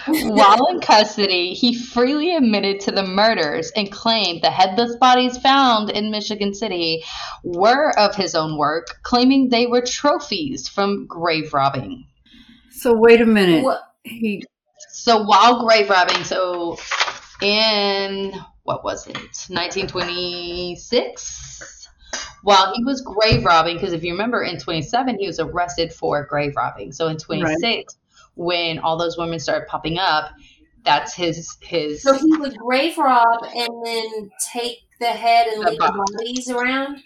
While 0.07 0.67
in 0.69 0.79
custody, 0.79 1.53
he 1.53 1.75
freely 1.75 2.35
admitted 2.35 2.79
to 2.81 2.91
the 2.91 3.03
murders 3.03 3.71
and 3.75 3.91
claimed 3.91 4.41
the 4.41 4.49
headless 4.49 4.95
bodies 4.95 5.37
found 5.37 5.91
in 5.91 6.09
Michigan 6.09 6.53
City 6.55 7.03
were 7.43 7.91
of 7.99 8.15
his 8.15 8.33
own 8.33 8.57
work, 8.57 8.99
claiming 9.03 9.49
they 9.49 9.67
were 9.67 9.81
trophies 9.81 10.67
from 10.67 11.05
grave 11.05 11.53
robbing. 11.53 12.07
So 12.71 12.93
wait 12.95 13.21
a 13.21 13.25
minute. 13.25 13.63
What? 13.63 13.81
He 14.03 14.43
So 14.91 15.23
while 15.23 15.65
grave 15.65 15.89
robbing, 15.89 16.23
so 16.23 16.77
in 17.41 18.33
what 18.67 18.83
was 18.83 19.07
it, 19.07 19.15
1926? 19.15 21.87
While 22.43 22.73
he 22.75 22.83
was 22.83 23.01
grave 23.01 23.45
robbing, 23.45 23.77
because 23.77 23.93
if 23.93 24.03
you 24.03 24.11
remember 24.11 24.43
in 24.43 24.59
27, 24.59 25.17
he 25.19 25.25
was 25.25 25.39
arrested 25.39 25.93
for 25.93 26.25
grave 26.25 26.53
robbing. 26.57 26.91
So 26.91 27.07
in 27.07 27.15
26, 27.17 27.95
when 28.35 28.79
all 28.79 28.97
those 28.97 29.17
women 29.17 29.39
started 29.39 29.67
popping 29.67 29.97
up, 29.97 30.31
that's 30.83 31.13
his 31.13 31.57
his. 31.61 32.01
So 32.01 32.13
he 32.13 32.35
would 32.37 32.57
grave 32.57 32.97
rob 32.97 33.45
and 33.55 33.69
then 33.85 34.29
take 34.53 34.79
the 34.99 35.05
head 35.07 35.47
and 35.47 35.61
The 35.61 35.69
leave 35.71 35.79
the 35.79 35.87
body. 35.87 35.99
bodies 36.17 36.49
around. 36.49 37.01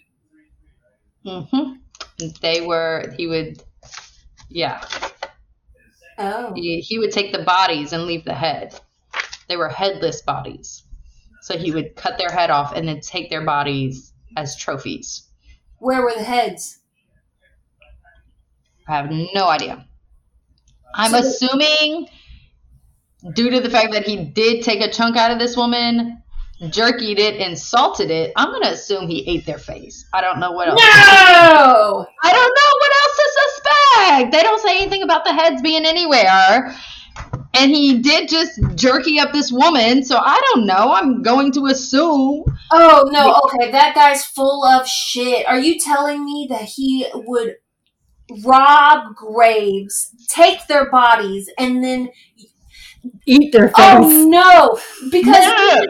mm-hmm 1.25 1.73
They 2.41 2.61
were. 2.61 3.13
He 3.17 3.27
would. 3.27 3.61
Yeah, 4.49 4.83
Oh, 6.17 6.53
he, 6.55 6.81
he 6.81 6.99
would 6.99 7.11
take 7.11 7.31
the 7.31 7.43
bodies 7.43 7.93
and 7.93 8.03
leave 8.05 8.25
the 8.25 8.33
head. 8.33 8.77
They 9.47 9.55
were 9.57 9.69
headless 9.69 10.21
bodies, 10.21 10.83
so 11.41 11.57
he 11.57 11.71
would 11.71 11.95
cut 11.95 12.17
their 12.17 12.29
head 12.31 12.49
off 12.49 12.73
and 12.75 12.87
then 12.87 12.99
take 13.01 13.29
their 13.29 13.43
bodies 13.43 14.13
as 14.37 14.55
trophies. 14.55 15.27
where 15.79 16.01
were 16.03 16.13
the 16.15 16.23
heads? 16.23 16.77
I 18.87 18.95
have 18.97 19.09
no 19.33 19.47
idea. 19.47 19.85
I'm 20.93 21.11
So- 21.11 21.17
assuming, 21.19 22.07
due 23.33 23.49
to 23.49 23.59
the 23.59 23.69
fact 23.69 23.91
that 23.93 24.05
he 24.05 24.17
did 24.17 24.63
take 24.63 24.81
a 24.81 24.91
chunk 24.91 25.17
out 25.17 25.31
of 25.31 25.39
this 25.39 25.55
woman, 25.57 26.21
jerkied 26.61 27.17
it, 27.17 27.39
and 27.41 27.57
salted 27.57 28.11
it, 28.11 28.31
I'm 28.35 28.49
going 28.49 28.61
to 28.63 28.69
assume 28.71 29.07
he 29.07 29.27
ate 29.27 29.45
their 29.47 29.57
face. 29.57 30.05
I 30.13 30.21
don't 30.21 30.39
know 30.39 30.51
what 30.51 30.67
else. 30.67 30.79
No. 30.79 32.05
I 32.23 32.31
don't 32.31 32.53
know 32.59 32.73
what 32.79 32.91
else 33.01 33.15
to 33.17 33.29
suspect. 33.41 34.31
They 34.31 34.43
don't 34.43 34.61
say 34.61 34.77
anything 34.81 35.01
about 35.03 35.25
the 35.25 35.33
heads 35.33 35.61
being 35.63 35.85
anywhere. 35.85 36.75
And 37.53 37.71
he 37.71 37.99
did 37.99 38.29
just 38.29 38.59
jerky 38.75 39.19
up 39.19 39.33
this 39.33 39.51
woman, 39.51 40.03
so 40.03 40.17
I 40.17 40.39
don't 40.39 40.65
know. 40.65 40.93
I'm 40.93 41.21
going 41.21 41.51
to 41.53 41.65
assume. 41.65 42.45
Oh 42.71 43.09
no. 43.11 43.41
Okay, 43.45 43.71
that 43.71 43.93
guy's 43.93 44.25
full 44.25 44.63
of 44.63 44.87
shit. 44.87 45.45
Are 45.47 45.59
you 45.59 45.77
telling 45.79 46.23
me 46.23 46.47
that 46.49 46.61
he 46.61 47.07
would 47.13 47.57
rob 48.45 49.15
graves, 49.15 50.15
take 50.29 50.65
their 50.67 50.89
bodies, 50.89 51.49
and 51.57 51.83
then? 51.83 52.09
eat 53.25 53.51
their 53.51 53.67
face. 53.67 53.75
Oh 53.77 54.27
no! 54.29 54.79
Because 55.09 55.87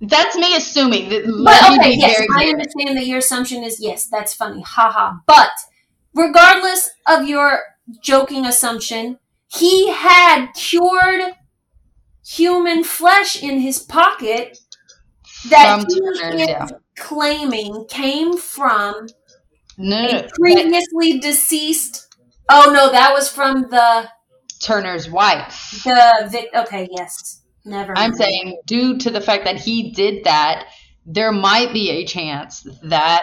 That's 0.00 0.36
me 0.36 0.56
assuming. 0.56 1.08
That, 1.10 1.24
But 1.44 1.78
okay, 1.78 1.90
be 1.94 2.00
yes, 2.00 2.18
very 2.18 2.28
I 2.36 2.50
understand 2.50 2.96
that 2.96 3.06
your 3.06 3.18
assumption 3.18 3.62
is 3.62 3.78
yes, 3.80 4.06
that's 4.06 4.34
funny, 4.34 4.62
haha. 4.62 5.18
But 5.26 5.50
regardless 6.14 6.90
of 7.06 7.26
your 7.28 7.60
joking 8.02 8.46
assumption, 8.46 9.18
he 9.54 9.90
had 9.90 10.52
cured 10.54 11.34
human 12.24 12.84
flesh 12.84 13.42
in 13.42 13.60
his 13.60 13.78
pocket 13.78 14.58
that 15.48 15.84
he 15.88 15.98
is 15.98 16.48
yeah. 16.48 16.68
claiming 16.96 17.84
came 17.88 18.36
from 18.36 19.08
No, 19.76 20.06
a 20.06 20.28
previously 20.38 21.18
deceased. 21.18 22.14
Oh 22.48 22.70
no, 22.72 22.90
that 22.92 23.12
was 23.12 23.28
from 23.28 23.62
the 23.70 24.08
Turner's 24.62 25.10
wife. 25.10 25.82
the 25.84 26.28
vic. 26.30 26.48
Okay, 26.54 26.88
yes, 26.96 27.42
never. 27.64 27.96
I'm 27.96 28.14
saying, 28.14 28.60
due 28.66 28.98
to 28.98 29.10
the 29.10 29.20
fact 29.20 29.44
that 29.44 29.56
he 29.56 29.90
did 29.92 30.24
that, 30.24 30.66
there 31.04 31.32
might 31.32 31.72
be 31.72 31.90
a 31.90 32.06
chance 32.06 32.66
that 32.84 33.22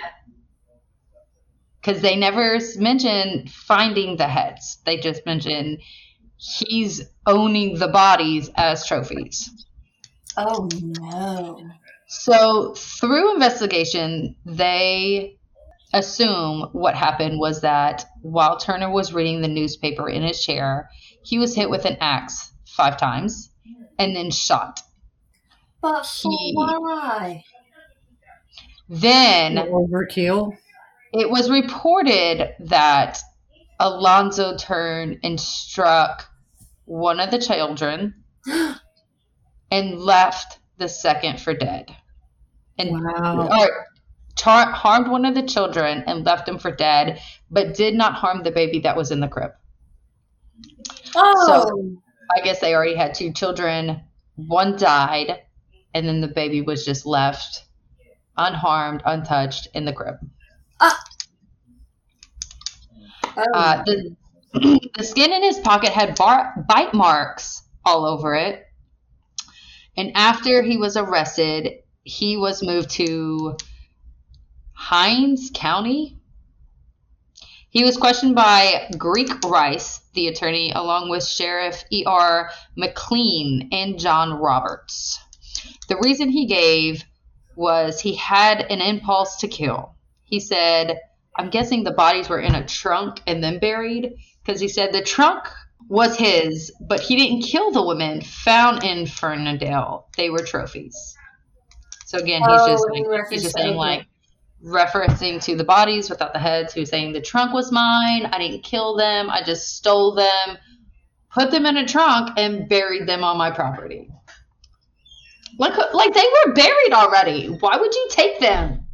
because 1.82 2.02
they 2.02 2.18
never 2.18 2.60
mention 2.78 3.48
finding 3.48 4.18
the 4.18 4.28
heads, 4.28 4.80
they 4.86 4.98
just 4.98 5.26
mention 5.26 5.78
he's 6.40 7.02
owning 7.26 7.78
the 7.78 7.88
bodies 7.90 8.50
as 8.56 8.86
trophies. 8.88 9.66
Oh 10.38 10.68
no. 10.74 11.62
So, 12.08 12.74
through 12.74 13.34
investigation, 13.36 14.36
they 14.46 15.38
assume 15.94 16.70
what 16.72 16.96
happened 16.96 17.40
was 17.40 17.62
that 17.62 18.06
while 18.22 18.58
Turner 18.58 18.90
was 18.90 19.14
reading 19.14 19.42
the 19.42 19.48
newspaper 19.48 20.10
in 20.10 20.24
his 20.24 20.44
chair, 20.44 20.90
he 21.24 21.38
was 21.38 21.54
hit 21.54 21.70
with 21.70 21.86
an 21.86 21.98
axe 22.00 22.52
five 22.66 22.98
times 22.98 23.52
and 24.00 24.16
then 24.16 24.32
shot. 24.32 24.80
But 25.82 26.06
He- 26.24 26.54
why? 26.56 27.44
Then 28.88 29.58
Overkill. 29.58 30.58
it 31.14 31.30
was 31.30 31.50
reported 31.50 32.56
that 32.60 33.20
Alonzo 33.80 34.58
turned 34.58 35.20
and 35.24 35.40
struck 35.40 36.30
one 36.86 37.20
of 37.20 37.32
the 37.32 37.40
children 37.40 38.14
and 39.72 40.00
left 40.00 40.60
the 40.78 40.90
second 40.90 41.40
for 41.40 41.54
dead. 41.54 41.96
And 42.78 42.92
Wow. 43.04 43.48
or 43.48 43.88
char- 44.36 44.72
harmed 44.72 45.10
one 45.10 45.26
of 45.26 45.36
the 45.36 45.44
children 45.44 46.04
and 46.08 46.26
left 46.26 46.48
him 46.48 46.58
for 46.58 46.72
dead, 46.72 47.22
but 47.52 47.76
did 47.76 47.94
not 47.96 48.16
harm 48.16 48.44
the 48.44 48.52
baby 48.52 48.80
that 48.80 48.98
was 48.98 49.12
in 49.12 49.20
the 49.20 49.28
crib. 49.28 49.52
Oh. 51.16 51.48
So 51.48 52.02
I 52.36 52.42
guess 52.42 52.60
they 52.60 52.74
already 52.76 52.96
had 52.96 53.14
two 53.14 53.32
children. 53.34 54.02
One 54.36 54.78
died, 54.78 55.42
and 55.94 56.08
then 56.08 56.22
the 56.22 56.28
baby 56.28 56.62
was 56.62 56.86
just 56.86 57.06
left 57.06 57.66
unharmed, 58.38 59.02
untouched 59.06 59.68
in 59.74 59.84
the 59.86 59.94
crib. 59.94 60.16
Oh. 60.80 60.96
Uh, 63.54 63.84
the 63.84 64.16
the 64.54 65.04
skin 65.04 65.32
in 65.32 65.44
his 65.44 65.60
pocket 65.60 65.90
had 65.90 66.16
bar- 66.16 66.66
bite 66.68 66.94
marks 66.94 67.62
all 67.86 68.06
over 68.06 68.36
it. 68.36 68.66
And 69.96 70.12
after 70.16 70.62
he 70.62 70.78
was 70.78 70.98
arrested, 70.98 71.80
he 72.04 72.38
was 72.38 72.64
moved 72.64 72.90
to 72.92 73.58
Hinds 74.74 75.52
County. 75.54 76.18
He 77.70 77.84
was 77.84 77.98
questioned 77.98 78.34
by 78.34 78.90
Greek 78.98 79.30
Rice, 79.44 80.00
the 80.14 80.28
attorney, 80.28 80.72
along 80.72 81.10
with 81.10 81.24
Sheriff 81.24 81.84
E.R. 81.92 82.50
McLean 82.76 83.70
and 83.72 84.00
John 84.00 84.34
Roberts. 84.34 85.20
The 85.88 85.98
reason 85.98 86.30
he 86.30 86.48
gave 86.48 87.04
was 87.56 88.00
he 88.00 88.16
had 88.16 88.62
an 88.72 88.82
impulse 88.82 89.36
to 89.38 89.48
kill. 89.48 89.94
He 90.24 90.40
said, 90.40 91.00
I'm 91.40 91.50
guessing 91.50 91.86
the 91.86 91.92
bodies 91.92 92.28
were 92.28 92.42
in 92.42 92.54
a 92.54 92.66
trunk 92.66 93.22
and 93.26 93.42
then 93.42 93.60
buried 93.60 94.16
because 94.44 94.60
he 94.60 94.68
said 94.68 94.92
the 94.92 95.02
trunk 95.02 95.46
was 95.88 96.18
his, 96.18 96.70
but 96.82 97.00
he 97.00 97.16
didn't 97.16 97.44
kill 97.44 97.72
the 97.72 97.82
women 97.82 98.20
found 98.20 98.84
in 98.84 99.06
Fernandale. 99.06 100.10
They 100.18 100.30
were 100.30 100.44
trophies. 100.44 101.16
So 102.06 102.18
again, 102.18 102.42
he's 102.42 102.50
Oh, 102.52 102.68
just 102.68 102.86
in 102.94 103.04
like, 103.10 103.30
he's 103.30 103.44
just 103.44 103.56
saying 103.56 103.78
like 103.78 104.06
referencing 104.62 105.42
to 105.46 105.56
the 105.56 105.64
bodies 105.64 106.10
without 106.10 106.34
the 106.34 106.40
heads. 106.40 106.74
He 106.74 106.82
was 106.82 106.90
saying 106.90 107.14
the 107.14 107.22
trunk 107.22 107.54
was 107.54 107.72
mine. 107.72 108.26
I 108.26 108.38
didn't 108.38 108.64
kill 108.64 108.98
them. 108.98 109.30
I 109.30 109.42
just 109.42 109.78
stole 109.78 110.16
them, 110.16 110.58
put 111.32 111.52
them 111.52 111.66
in 111.66 111.78
a 111.78 111.88
trunk, 111.88 112.32
and 112.36 112.68
buried 112.68 113.08
them 113.08 113.24
on 113.24 113.38
my 113.38 113.50
property. 113.50 114.10
Like, 115.58 115.78
like 115.94 116.14
they 116.14 116.28
were 116.46 116.54
buried 116.54 116.92
already. 116.92 117.48
Why 117.48 117.78
would 117.78 117.96
you 117.96 118.08
take 118.12 118.42
them? 118.42 118.88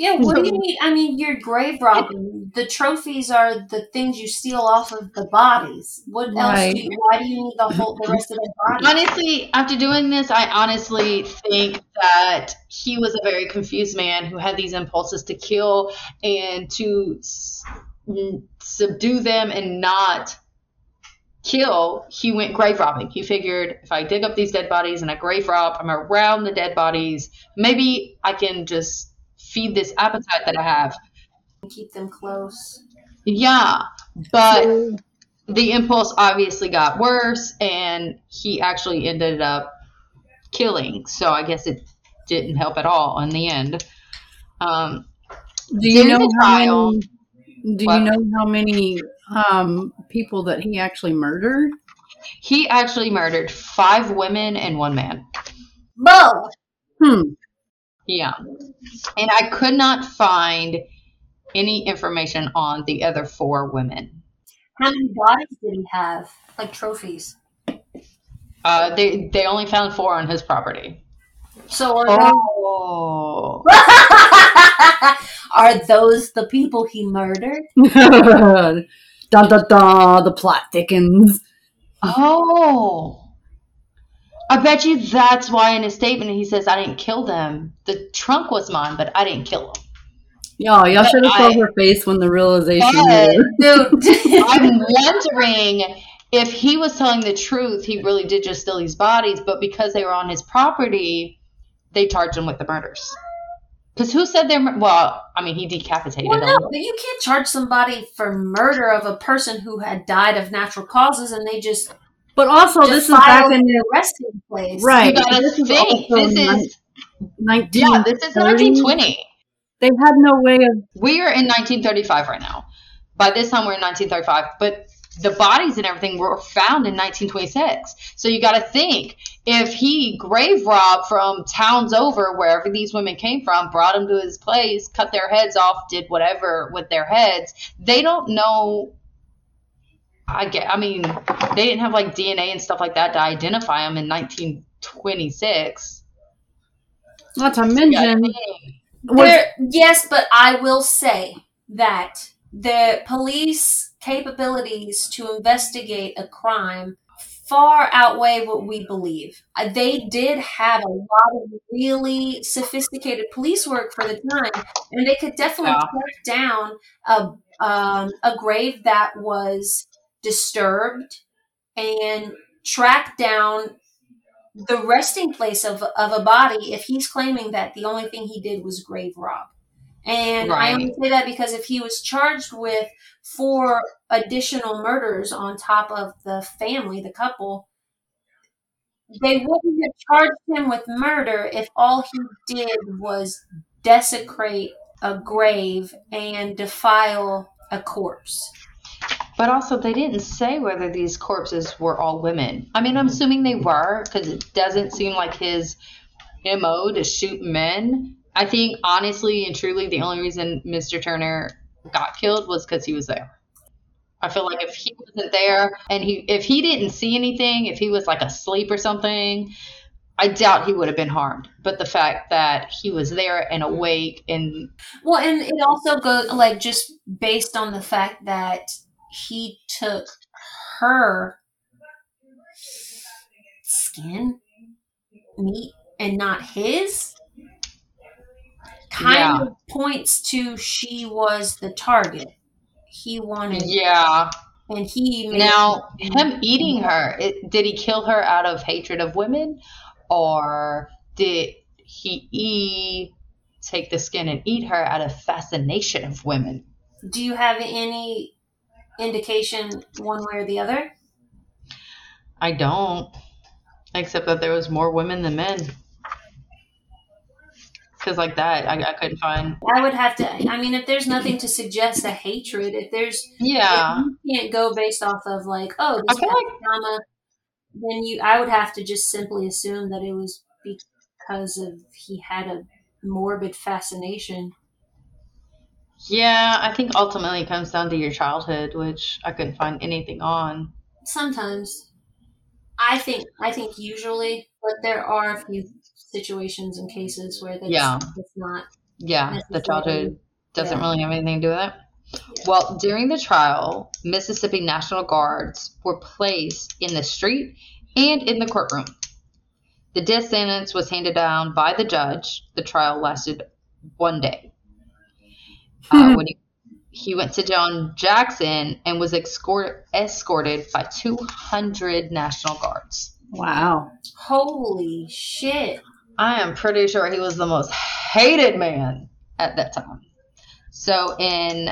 Yeah, 0.00 0.16
what 0.16 0.36
do 0.36 0.46
you 0.46 0.52
mean? 0.58 0.76
I 0.80 0.94
mean, 0.94 1.18
you're 1.18 1.36
grave 1.36 1.82
robbing. 1.82 2.50
The 2.54 2.66
trophies 2.66 3.30
are 3.30 3.66
the 3.68 3.86
things 3.92 4.18
you 4.18 4.28
steal 4.28 4.60
off 4.60 4.92
of 4.92 5.12
the 5.12 5.26
bodies. 5.26 6.02
What 6.06 6.34
else? 6.34 6.72
Do 6.72 6.80
you, 6.80 6.88
why 6.96 7.18
do 7.18 7.26
you 7.26 7.44
need 7.44 7.54
the 7.58 7.68
whole 7.68 7.98
the 8.02 8.10
rest 8.10 8.30
of 8.30 8.38
the 8.38 8.52
body? 8.66 8.86
Honestly, 8.86 9.50
after 9.52 9.76
doing 9.76 10.08
this, 10.08 10.30
I 10.30 10.48
honestly 10.48 11.24
think 11.24 11.82
that 12.00 12.54
he 12.68 12.96
was 12.96 13.14
a 13.14 13.20
very 13.22 13.46
confused 13.46 13.94
man 13.94 14.24
who 14.24 14.38
had 14.38 14.56
these 14.56 14.72
impulses 14.72 15.22
to 15.24 15.34
kill 15.34 15.92
and 16.22 16.70
to 16.70 17.20
subdue 18.62 19.20
them 19.20 19.50
and 19.50 19.82
not 19.82 20.34
kill. 21.44 22.06
He 22.08 22.32
went 22.32 22.54
grave 22.54 22.80
robbing. 22.80 23.10
He 23.10 23.22
figured 23.22 23.80
if 23.82 23.92
I 23.92 24.04
dig 24.04 24.24
up 24.24 24.34
these 24.34 24.50
dead 24.50 24.70
bodies 24.70 25.02
and 25.02 25.10
I 25.10 25.16
grave 25.16 25.46
rob, 25.46 25.76
I'm 25.78 25.90
around 25.90 26.44
the 26.44 26.52
dead 26.52 26.74
bodies, 26.74 27.30
maybe 27.54 28.16
I 28.24 28.32
can 28.32 28.64
just 28.64 29.10
feed 29.52 29.74
this 29.74 29.92
appetite 29.98 30.42
that 30.46 30.56
I 30.56 30.62
have. 30.62 30.96
Keep 31.68 31.92
them 31.92 32.08
close. 32.08 32.84
Yeah, 33.24 33.82
but 34.32 34.66
the 35.48 35.72
impulse 35.72 36.14
obviously 36.16 36.68
got 36.68 36.98
worse 36.98 37.54
and 37.60 38.18
he 38.28 38.60
actually 38.60 39.08
ended 39.08 39.40
up 39.40 39.72
killing 40.52 41.04
so 41.06 41.30
i 41.30 41.42
guess 41.42 41.66
it 41.66 41.82
didn't 42.28 42.54
help 42.56 42.76
at 42.78 42.86
all 42.86 43.18
in 43.20 43.28
the 43.30 43.48
end 43.48 43.84
um, 44.60 45.04
Do 45.80 45.88
you 45.88 46.04
know 46.06 46.18
the 46.18 46.36
how 46.40 46.46
trial- 46.58 46.92
many? 46.92 47.76
Do 47.76 47.84
What? 47.84 47.98
you 47.98 48.04
know 48.04 48.38
how 48.38 48.44
many 48.46 49.00
um, 49.34 49.92
people 50.08 50.42
that 50.44 50.60
he 50.60 50.78
actually 50.78 51.14
murdered? 51.14 51.70
he 52.40 52.68
actually 52.68 53.10
murdered 53.10 53.50
five 53.50 54.12
women 54.12 54.56
and 54.56 54.78
one 54.78 54.94
man 54.94 55.24
Bo! 55.96 56.30
Hmm. 57.02 57.22
Yeah 58.10 58.32
and 59.16 59.30
i 59.40 59.48
could 59.50 59.74
not 59.74 60.04
find 60.04 60.76
any 61.54 61.86
information 61.86 62.50
on 62.54 62.84
the 62.86 63.02
other 63.04 63.24
four 63.24 63.70
women 63.70 64.22
How 64.80 64.90
many 64.90 65.08
bodies 65.14 65.58
did 65.62 65.72
he 65.74 65.84
have? 65.92 66.30
Like 66.58 66.72
trophies. 66.72 67.36
uh, 68.64 68.94
they, 68.94 69.28
they 69.32 69.46
only 69.46 69.66
found 69.66 69.94
four 69.94 70.14
on 70.14 70.28
his 70.28 70.42
property 70.42 71.02
So 71.68 71.96
are, 71.98 72.06
oh 72.10 73.64
are 75.56 75.78
those 75.86 76.32
the 76.32 76.46
people 76.46 76.86
he 76.86 77.06
murdered? 77.06 77.62
dun 77.76 79.48
dun 79.48 79.64
dun. 79.68 80.24
The 80.24 80.32
plot 80.36 80.62
thickens. 80.72 81.40
Oh. 82.02 83.19
I 84.60 84.62
bet 84.62 84.84
you 84.84 84.98
that's 84.98 85.50
why 85.50 85.70
in 85.70 85.82
his 85.82 85.94
statement 85.94 86.30
he 86.32 86.44
says, 86.44 86.68
I 86.68 86.76
didn't 86.82 86.98
kill 86.98 87.24
them. 87.24 87.72
The 87.86 88.10
trunk 88.12 88.50
was 88.50 88.70
mine, 88.70 88.96
but 88.96 89.10
I 89.14 89.24
didn't 89.24 89.44
kill 89.44 89.72
them. 89.72 89.82
Y'all, 90.58 90.86
y'all 90.86 91.04
should 91.04 91.24
have 91.24 91.32
I- 91.34 91.52
saw 91.52 91.60
her 91.60 91.72
face 91.78 92.06
when 92.06 92.18
the 92.18 92.30
realization. 92.30 92.88
But- 92.92 93.10
hit 93.10 93.36
her. 93.36 93.90
Dude. 93.90 94.44
I'm 94.46 94.78
wondering 94.78 96.02
if 96.32 96.52
he 96.52 96.76
was 96.76 96.96
telling 96.98 97.20
the 97.20 97.32
truth, 97.32 97.84
he 97.84 98.02
really 98.02 98.24
did 98.24 98.42
just 98.42 98.60
steal 98.60 98.78
these 98.78 98.94
bodies, 98.94 99.40
but 99.40 99.60
because 99.60 99.92
they 99.94 100.04
were 100.04 100.12
on 100.12 100.28
his 100.28 100.42
property, 100.42 101.40
they 101.92 102.06
charged 102.06 102.36
him 102.36 102.44
with 102.46 102.58
the 102.58 102.66
murders. 102.68 103.14
Because 103.94 104.12
who 104.12 104.24
said 104.26 104.48
they're, 104.48 104.78
well, 104.78 105.24
I 105.36 105.42
mean, 105.42 105.56
he 105.56 105.66
decapitated 105.66 106.28
Well, 106.28 106.38
them. 106.40 106.48
no, 106.48 106.58
but 106.60 106.78
you 106.78 106.94
can't 107.02 107.20
charge 107.22 107.46
somebody 107.46 108.06
for 108.14 108.36
murder 108.38 108.88
of 108.90 109.06
a 109.06 109.16
person 109.16 109.60
who 109.60 109.78
had 109.80 110.06
died 110.06 110.36
of 110.36 110.52
natural 110.52 110.86
causes 110.86 111.32
and 111.32 111.46
they 111.50 111.60
just, 111.60 111.92
But 112.40 112.48
also, 112.48 112.80
just 112.80 112.90
this 112.90 113.04
is 113.10 113.14
back 113.16 113.52
in 113.52 113.60
the 113.60 113.84
resting 113.92 114.42
place. 114.48 114.82
right. 114.82 115.14
You 115.14 115.22
gotta 115.22 115.42
this 115.42 115.58
is 115.58 115.68
think. 115.68 116.08
This 116.08 116.32
nin- 116.32 116.58
is, 116.60 116.78
19. 117.38 117.82
yeah, 117.82 118.02
this 118.02 118.18
is 118.24 118.34
1920. 118.34 119.22
They 119.80 119.86
had 119.86 120.12
no 120.16 120.40
way 120.40 120.54
of. 120.54 120.82
We 120.94 121.20
are 121.20 121.30
in 121.30 121.46
1935 121.46 122.28
right 122.28 122.40
now. 122.40 122.64
By 123.14 123.30
this 123.30 123.50
time, 123.50 123.66
we're 123.66 123.74
in 123.74 123.82
1935, 123.82 124.56
but 124.58 124.86
the 125.20 125.32
bodies 125.32 125.76
and 125.76 125.84
everything 125.84 126.16
were 126.16 126.40
found 126.40 126.86
in 126.86 126.96
1926. 126.96 128.14
So 128.16 128.28
you 128.28 128.40
got 128.40 128.54
to 128.54 128.62
think 128.62 129.18
if 129.44 129.74
he 129.74 130.16
grave 130.16 130.64
robbed 130.64 131.08
from 131.08 131.44
towns 131.44 131.92
over, 131.92 132.38
wherever 132.38 132.70
these 132.70 132.94
women 132.94 133.16
came 133.16 133.44
from, 133.44 133.70
brought 133.70 133.96
them 133.96 134.08
to 134.08 134.18
his 134.18 134.38
place, 134.38 134.88
cut 134.88 135.12
their 135.12 135.28
heads 135.28 135.56
off, 135.56 135.90
did 135.90 136.06
whatever 136.08 136.70
with 136.72 136.88
their 136.88 137.04
heads, 137.04 137.52
they 137.78 138.00
don't 138.00 138.30
know. 138.30 138.94
I 140.32 140.48
get. 140.48 140.68
I 140.68 140.76
mean, 140.76 141.02
they 141.02 141.66
didn't 141.66 141.80
have 141.80 141.92
like 141.92 142.14
DNA 142.14 142.50
and 142.52 142.60
stuff 142.60 142.80
like 142.80 142.94
that 142.94 143.12
to 143.14 143.20
identify 143.20 143.84
them 143.86 143.96
in 143.96 144.08
1926. 144.08 146.04
Not 147.36 147.54
to 147.54 147.66
mention, 147.66 148.22
was, 149.04 149.32
There, 149.32 149.52
yes, 149.70 150.06
but 150.08 150.26
I 150.32 150.56
will 150.60 150.82
say 150.82 151.36
that 151.68 152.30
the 152.52 153.02
police 153.06 153.92
capabilities 154.00 155.08
to 155.10 155.36
investigate 155.36 156.18
a 156.18 156.26
crime 156.28 156.96
far 157.48 157.88
outweigh 157.92 158.46
what 158.46 158.66
we 158.66 158.86
believe. 158.86 159.42
Uh, 159.56 159.68
They 159.72 160.00
did 160.10 160.38
have 160.38 160.82
a 160.84 160.88
lot 160.88 161.32
of 161.44 161.50
really 161.72 162.42
sophisticated 162.42 163.26
police 163.32 163.66
work 163.66 163.92
for 163.94 164.04
the 164.04 164.20
time, 164.30 164.64
and 164.92 165.06
they 165.06 165.16
could 165.20 165.34
definitely 165.36 165.72
Yeah. 165.72 165.80
track 165.90 166.24
down 166.24 166.72
a 167.06 167.32
um, 167.60 168.10
a 168.22 168.36
grave 168.38 168.84
that 168.84 169.12
was 169.16 169.86
disturbed 170.22 171.20
and 171.76 172.32
track 172.64 173.16
down 173.16 173.76
the 174.54 174.82
resting 174.84 175.32
place 175.32 175.64
of, 175.64 175.82
of 175.82 176.12
a 176.12 176.22
body 176.22 176.72
if 176.72 176.84
he's 176.84 177.08
claiming 177.08 177.52
that 177.52 177.74
the 177.74 177.84
only 177.84 178.08
thing 178.08 178.26
he 178.26 178.40
did 178.40 178.64
was 178.64 178.82
grave 178.82 179.16
rob. 179.16 179.46
And 180.04 180.52
I 180.52 180.72
only 180.72 180.94
say 181.00 181.10
that 181.10 181.26
because 181.26 181.52
if 181.52 181.66
he 181.66 181.80
was 181.80 182.00
charged 182.00 182.52
with 182.52 182.88
four 183.22 183.82
additional 184.08 184.82
murders 184.82 185.30
on 185.30 185.56
top 185.56 185.90
of 185.90 186.14
the 186.24 186.46
family, 186.58 187.00
the 187.02 187.12
couple, 187.12 187.68
they 189.20 189.44
wouldn't 189.46 189.84
have 189.84 189.92
charged 190.08 190.40
him 190.48 190.68
with 190.70 190.82
murder 190.88 191.50
if 191.52 191.68
all 191.76 192.04
he 192.12 192.54
did 192.54 192.78
was 192.98 193.44
desecrate 193.82 194.70
a 195.02 195.18
grave 195.18 195.94
and 196.12 196.56
defile 196.56 197.52
a 197.70 197.80
corpse. 197.80 198.52
But 199.40 199.48
also, 199.48 199.78
they 199.78 199.94
didn't 199.94 200.20
say 200.20 200.58
whether 200.58 200.90
these 200.90 201.16
corpses 201.16 201.80
were 201.80 201.98
all 201.98 202.20
women. 202.20 202.70
I 202.74 202.82
mean, 202.82 202.98
I'm 202.98 203.06
assuming 203.06 203.42
they 203.42 203.54
were 203.54 204.04
because 204.04 204.28
it 204.28 204.44
doesn't 204.52 204.92
seem 204.92 205.14
like 205.14 205.32
his 205.32 205.76
MO 206.44 206.92
to 206.92 207.02
shoot 207.02 207.40
men. 207.40 208.18
I 208.36 208.44
think, 208.44 208.76
honestly 208.84 209.46
and 209.46 209.56
truly, 209.56 209.88
the 209.88 210.02
only 210.02 210.20
reason 210.20 210.60
Mr. 210.66 211.02
Turner 211.02 211.48
got 211.90 212.18
killed 212.18 212.48
was 212.48 212.66
because 212.66 212.84
he 212.84 212.92
was 212.92 213.06
there. 213.06 213.30
I 214.20 214.28
feel 214.28 214.44
like 214.44 214.62
if 214.62 214.74
he 214.74 214.94
wasn't 214.98 215.32
there 215.32 215.70
and 215.88 216.04
he 216.04 216.16
if 216.28 216.44
he 216.44 216.60
didn't 216.60 216.90
see 216.90 217.16
anything, 217.16 217.64
if 217.64 217.78
he 217.78 217.88
was 217.88 218.06
like 218.06 218.20
asleep 218.20 218.70
or 218.70 218.76
something, 218.76 219.54
I 220.18 220.28
doubt 220.28 220.66
he 220.66 220.74
would 220.74 220.88
have 220.88 220.98
been 220.98 221.08
harmed. 221.08 221.48
But 221.62 221.78
the 221.78 221.86
fact 221.86 222.28
that 222.28 222.70
he 222.70 222.90
was 222.90 223.08
there 223.08 223.50
and 223.50 223.62
awake 223.62 224.22
and 224.28 224.68
Well, 225.02 225.26
and 225.26 225.40
it 225.40 225.62
also 225.66 225.96
goes 225.96 226.30
like 226.30 226.60
just 226.60 226.92
based 227.18 227.56
on 227.56 227.72
the 227.72 227.80
fact 227.80 228.26
that 228.26 228.68
he 229.10 229.58
took 229.68 230.06
her 230.78 231.36
skin, 233.62 234.40
meat, 235.38 235.72
and 235.98 236.16
not 236.16 236.42
his, 236.42 237.14
kind 238.90 239.14
Yeah. 239.14 239.42
of 239.42 239.56
points 239.68 240.20
to 240.30 240.56
she 240.56 241.06
was 241.06 241.56
the 241.56 241.70
target. 241.72 242.28
He 242.88 243.20
wanted. 243.20 243.62
yeah, 243.66 244.30
and 244.68 244.86
he 244.86 245.28
Now, 245.28 245.88
him 245.98 246.38
eating 246.42 246.82
her, 246.82 247.16
it, 247.20 247.50
did 247.50 247.64
he 247.64 247.76
kill 247.76 248.04
her 248.06 248.22
out 248.22 248.46
of 248.46 248.62
hatred 248.62 249.00
of 249.00 249.14
women, 249.16 249.60
or 250.08 250.90
did 251.14 251.54
he 251.76 252.28
e- 252.32 253.10
take 253.62 253.90
the 253.90 253.98
skin 253.98 254.28
and 254.28 254.42
eat 254.44 254.64
her 254.68 254.84
out 254.84 255.00
of 255.00 255.14
fascination 255.22 256.04
of 256.04 256.24
women? 256.24 256.64
Do 257.12 257.22
you 257.22 257.34
have 257.34 257.58
any 257.60 258.34
indication 258.98 259.84
one 259.98 260.20
way 260.20 260.40
or 260.40 260.46
the 260.46 260.58
other? 260.58 260.92
I 262.40 262.52
don't, 262.52 263.14
except 263.94 264.26
that 264.26 264.40
there 264.40 264.52
was 264.52 264.70
more 264.70 264.90
women 264.92 265.22
than 265.22 265.36
men. 265.36 265.58
Because 267.98 268.16
like 268.16 268.36
that, 268.36 268.66
I, 268.66 268.82
I 268.82 268.92
couldn't 268.94 269.18
find. 269.18 269.56
I 269.74 269.82
would 269.82 269.92
have 269.92 270.16
to. 270.16 270.30
I 270.48 270.58
mean, 270.58 270.72
if 270.72 270.86
there's 270.86 271.06
nothing 271.06 271.36
to 271.36 271.48
suggest 271.48 272.02
a 272.04 272.10
hatred, 272.10 272.72
if 272.72 272.90
there's 272.90 273.22
Yeah, 273.38 274.00
if 274.00 274.06
you 274.24 274.40
can't 274.40 274.52
go 274.52 274.74
based 274.74 275.02
off 275.02 275.20
of 275.26 275.44
like, 275.44 275.74
oh, 275.78 276.00
this 276.08 276.18
guy's 276.18 276.26
like 276.26 276.46
trauma, 276.62 276.98
then 277.74 278.02
you, 278.04 278.20
I 278.22 278.40
would 278.40 278.48
have 278.48 278.72
to 278.74 278.84
just 278.84 279.10
simply 279.10 279.46
assume 279.46 279.90
that 279.90 280.02
it 280.02 280.14
was 280.14 280.42
because 280.64 281.58
of 281.58 281.80
he 281.94 282.22
had 282.26 282.46
a 282.46 282.62
morbid 283.02 283.54
fascination. 283.54 284.52
Yeah. 286.08 286.58
I 286.60 286.74
think 286.74 286.92
ultimately 286.94 287.42
it 287.42 287.48
comes 287.48 287.70
down 287.70 287.90
to 287.90 287.96
your 287.96 288.10
childhood, 288.10 288.74
which 288.74 289.20
I 289.24 289.32
couldn't 289.32 289.56
find 289.56 289.82
anything 289.82 290.20
on. 290.22 290.72
Sometimes, 291.04 291.92
I 292.78 292.98
think, 292.98 293.24
I 293.40 293.52
think 293.52 293.78
usually, 293.78 294.48
but 294.62 294.74
there 294.82 295.04
are 295.04 295.36
a 295.36 295.44
few 295.44 295.68
situations 295.94 296.78
and 296.78 296.90
cases 296.90 297.42
where 297.42 297.58
that's, 297.58 297.70
Yeah. 297.70 297.98
it's 298.16 298.32
not. 298.36 298.64
Yeah, 298.98 299.40
the 299.50 299.60
childhood 299.60 300.18
doesn't 300.52 300.78
yeah. 300.78 300.84
really 300.84 301.02
have 301.02 301.12
anything 301.12 301.40
to 301.40 301.48
do 301.48 301.50
with 301.50 301.58
it. 301.58 301.74
Well, 302.46 302.76
during 302.80 303.08
the 303.08 303.18
trial, 303.18 303.92
Mississippi 304.04 304.60
National 304.60 305.04
Guards 305.04 305.76
were 305.84 305.98
placed 305.98 306.74
in 306.80 306.92
the 306.94 307.02
street 307.02 307.56
and 307.96 308.22
in 308.22 308.38
the 308.38 308.46
courtroom. 308.46 308.86
The 309.94 310.02
death 310.02 310.28
sentence 310.28 310.74
was 310.74 310.90
handed 310.90 311.14
down 311.14 311.54
by 311.54 311.74
the 311.74 311.84
judge. 311.84 312.44
The 312.56 312.62
trial 312.62 313.00
lasted 313.00 313.42
one 313.96 314.20
day. 314.20 314.49
Uh, 315.90 316.14
when 316.14 316.26
he, 316.26 316.38
he 316.90 317.14
went 317.14 317.32
to 317.34 317.42
John 317.42 317.92
Jackson 317.96 318.80
and 318.84 319.00
was 319.00 319.14
escort, 319.14 319.86
escorted 319.94 320.66
by 320.72 320.84
200 320.84 322.10
National 322.10 322.56
Guards. 322.56 323.16
Wow. 323.30 323.92
Holy 324.16 325.08
shit! 325.08 325.82
I 326.18 326.40
am 326.40 326.54
pretty 326.54 326.86
sure 326.88 327.10
he 327.10 327.20
was 327.20 327.36
the 327.36 327.46
most 327.46 327.72
hated 327.72 328.58
man 328.58 329.08
at 329.38 329.56
that 329.56 329.72
time. 329.72 330.02
So 330.70 331.16
in 331.18 331.70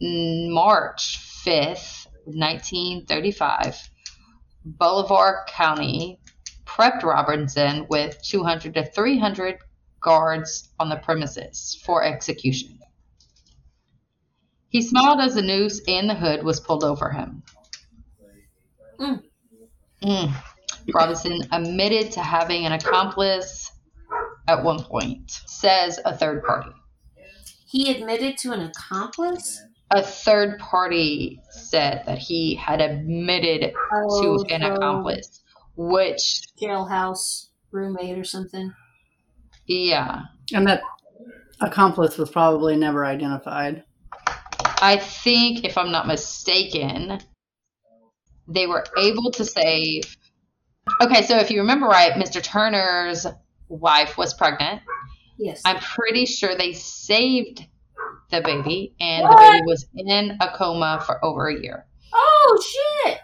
March 0.00 1.18
5th, 1.44 2.06
1935, 2.24 3.90
Bolivar 4.64 5.44
County 5.48 6.20
prepped 6.66 7.02
Robinson 7.02 7.86
with 7.88 8.20
200 8.22 8.74
to 8.74 8.84
300 8.84 9.58
guards 10.00 10.68
on 10.78 10.88
the 10.88 10.96
premises 10.96 11.80
for 11.84 12.04
execution. 12.04 12.78
He 14.70 14.82
smiled 14.82 15.20
as 15.20 15.34
the 15.34 15.42
noose 15.42 15.80
and 15.88 16.08
the 16.08 16.14
hood 16.14 16.42
was 16.42 16.60
pulled 16.60 16.84
over 16.84 17.10
him. 17.10 17.42
Mm. 19.00 19.22
Mm. 20.02 20.32
Robinson 20.94 21.40
admitted 21.52 22.12
to 22.12 22.20
having 22.20 22.66
an 22.66 22.72
accomplice 22.72 23.72
at 24.46 24.62
one 24.62 24.82
point, 24.82 25.30
says 25.46 26.00
a 26.04 26.16
third 26.16 26.42
party. 26.44 26.70
He 27.66 27.90
admitted 27.94 28.38
to 28.38 28.52
an 28.52 28.60
accomplice. 28.60 29.60
A 29.90 30.02
third 30.02 30.58
party 30.58 31.40
said 31.50 32.02
that 32.06 32.18
he 32.18 32.54
had 32.54 32.80
admitted 32.80 33.72
Oh, 33.92 34.42
to 34.44 34.54
an 34.54 34.62
accomplice, 34.62 35.42
which, 35.76 36.42
jailhouse 36.60 37.48
roommate 37.70 38.18
or 38.18 38.24
something. 38.24 38.72
yeah, 39.66 40.22
And 40.52 40.66
that 40.66 40.82
accomplice 41.60 42.18
was 42.18 42.30
probably 42.30 42.76
never 42.76 43.04
identified. 43.06 43.84
I 44.80 44.96
think, 44.96 45.64
if 45.64 45.76
I'm 45.76 45.90
not 45.90 46.06
mistaken, 46.06 47.20
they 48.46 48.66
were 48.66 48.84
able 48.96 49.30
to 49.32 49.44
save. 49.44 50.16
Okay, 51.00 51.22
so 51.22 51.36
if 51.38 51.50
you 51.50 51.60
remember 51.60 51.86
right, 51.86 52.12
Mr. 52.12 52.42
Turner's 52.42 53.26
wife 53.68 54.16
was 54.16 54.34
pregnant. 54.34 54.82
Yes. 55.38 55.62
I'm 55.64 55.78
pretty 55.78 56.26
sure 56.26 56.54
they 56.54 56.72
saved 56.72 57.66
the 58.30 58.40
baby, 58.40 58.94
and 59.00 59.24
the 59.24 59.36
baby 59.36 59.62
was 59.66 59.86
in 59.94 60.36
a 60.40 60.52
coma 60.54 61.02
for 61.06 61.24
over 61.24 61.48
a 61.48 61.60
year. 61.60 61.86
oh 62.12 62.62
shit! 63.04 63.18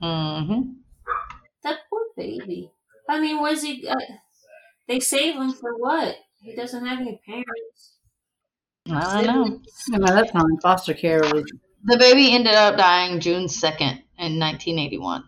hmm 0.00 0.72
That 1.62 1.78
poor 1.88 2.02
baby. 2.16 2.70
I 3.08 3.20
mean, 3.20 3.40
was 3.40 3.62
he? 3.62 3.86
Uh, 3.86 3.94
they 4.88 5.00
save 5.00 5.36
him 5.36 5.52
for 5.52 5.76
what? 5.76 6.16
He 6.40 6.54
doesn't 6.56 6.84
have 6.84 7.00
any 7.00 7.20
parents. 7.24 7.91
I 8.90 9.22
don't 9.22 9.26
know. 9.26 9.60
I 9.94 9.98
mean, 9.98 10.14
that 10.14 10.32
time 10.32 10.58
foster 10.62 10.94
care 10.94 11.20
was 11.20 11.44
The 11.84 11.96
baby 11.98 12.32
ended 12.32 12.54
up 12.54 12.76
dying 12.76 13.20
June 13.20 13.44
2nd 13.46 14.02
in 14.18 14.38
1981. 14.38 15.24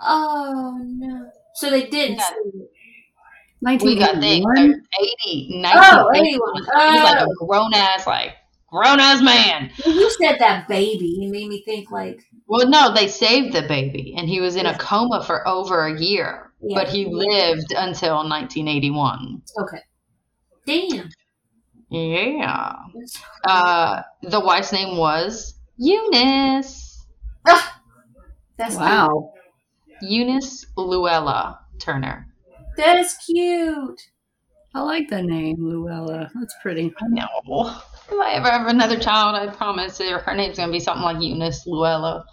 Oh 0.00 0.78
no! 0.84 1.30
So 1.54 1.70
they 1.70 1.86
did. 1.86 2.12
Yeah. 2.12 2.22
save. 2.22 3.80
We 3.82 3.98
got 3.98 4.20
think 4.20 4.44
1981. 4.46 4.82
80, 5.24 5.62
Oh, 5.66 6.06
1981. 6.06 6.14
81. 6.14 6.24
He 6.24 6.38
was 6.38 7.02
like 7.02 7.20
a 7.20 7.26
Oh. 7.28 7.46
grown 7.46 7.74
ass, 7.74 8.06
like 8.06 8.34
grown 8.70 9.00
ass 9.00 9.20
man. 9.22 9.70
You 9.84 10.10
said 10.20 10.36
that 10.38 10.68
baby, 10.68 11.24
it 11.24 11.30
made 11.30 11.48
me 11.48 11.62
think 11.64 11.90
like, 11.90 12.20
Well, 12.46 12.68
no, 12.68 12.92
they 12.94 13.08
saved 13.08 13.54
the 13.54 13.62
baby, 13.62 14.14
and 14.16 14.28
he 14.28 14.40
was 14.40 14.54
in 14.54 14.66
Yeah. 14.66 14.76
a 14.76 14.78
coma 14.78 15.24
for 15.24 15.46
over 15.48 15.86
a 15.86 16.00
year, 16.00 16.52
Yeah. 16.62 16.78
but 16.78 16.88
he 16.88 17.06
lived 17.06 17.72
until 17.76 18.22
1981. 18.28 19.42
okay, 19.60 19.80
damn. 20.64 21.08
Yeah. 21.90 22.74
Uh, 23.44 24.02
the 24.22 24.40
wife's 24.40 24.72
name 24.72 24.96
was 24.96 25.54
Eunice. 25.78 27.06
Ah, 27.46 27.80
that's 28.56 28.76
Wow. 28.76 29.32
Eunice 30.02 30.66
Luella 30.76 31.60
Turner. 31.78 32.26
That 32.76 32.98
is 32.98 33.14
cute. 33.26 34.00
I 34.74 34.80
like 34.82 35.08
the 35.08 35.22
name, 35.22 35.56
Luella. 35.58 36.30
That's 36.34 36.54
pretty. 36.62 36.92
I 37.02 37.08
know. 37.08 37.80
If 38.10 38.12
I 38.20 38.32
ever 38.34 38.50
have 38.50 38.66
another 38.66 38.98
child, 38.98 39.34
I 39.34 39.52
promise 39.52 39.98
her, 39.98 40.18
her 40.18 40.34
name's 40.34 40.58
gonna 40.58 40.70
be 40.70 40.78
something 40.78 41.02
like 41.02 41.22
Eunice 41.22 41.66
Luella. 41.66 42.24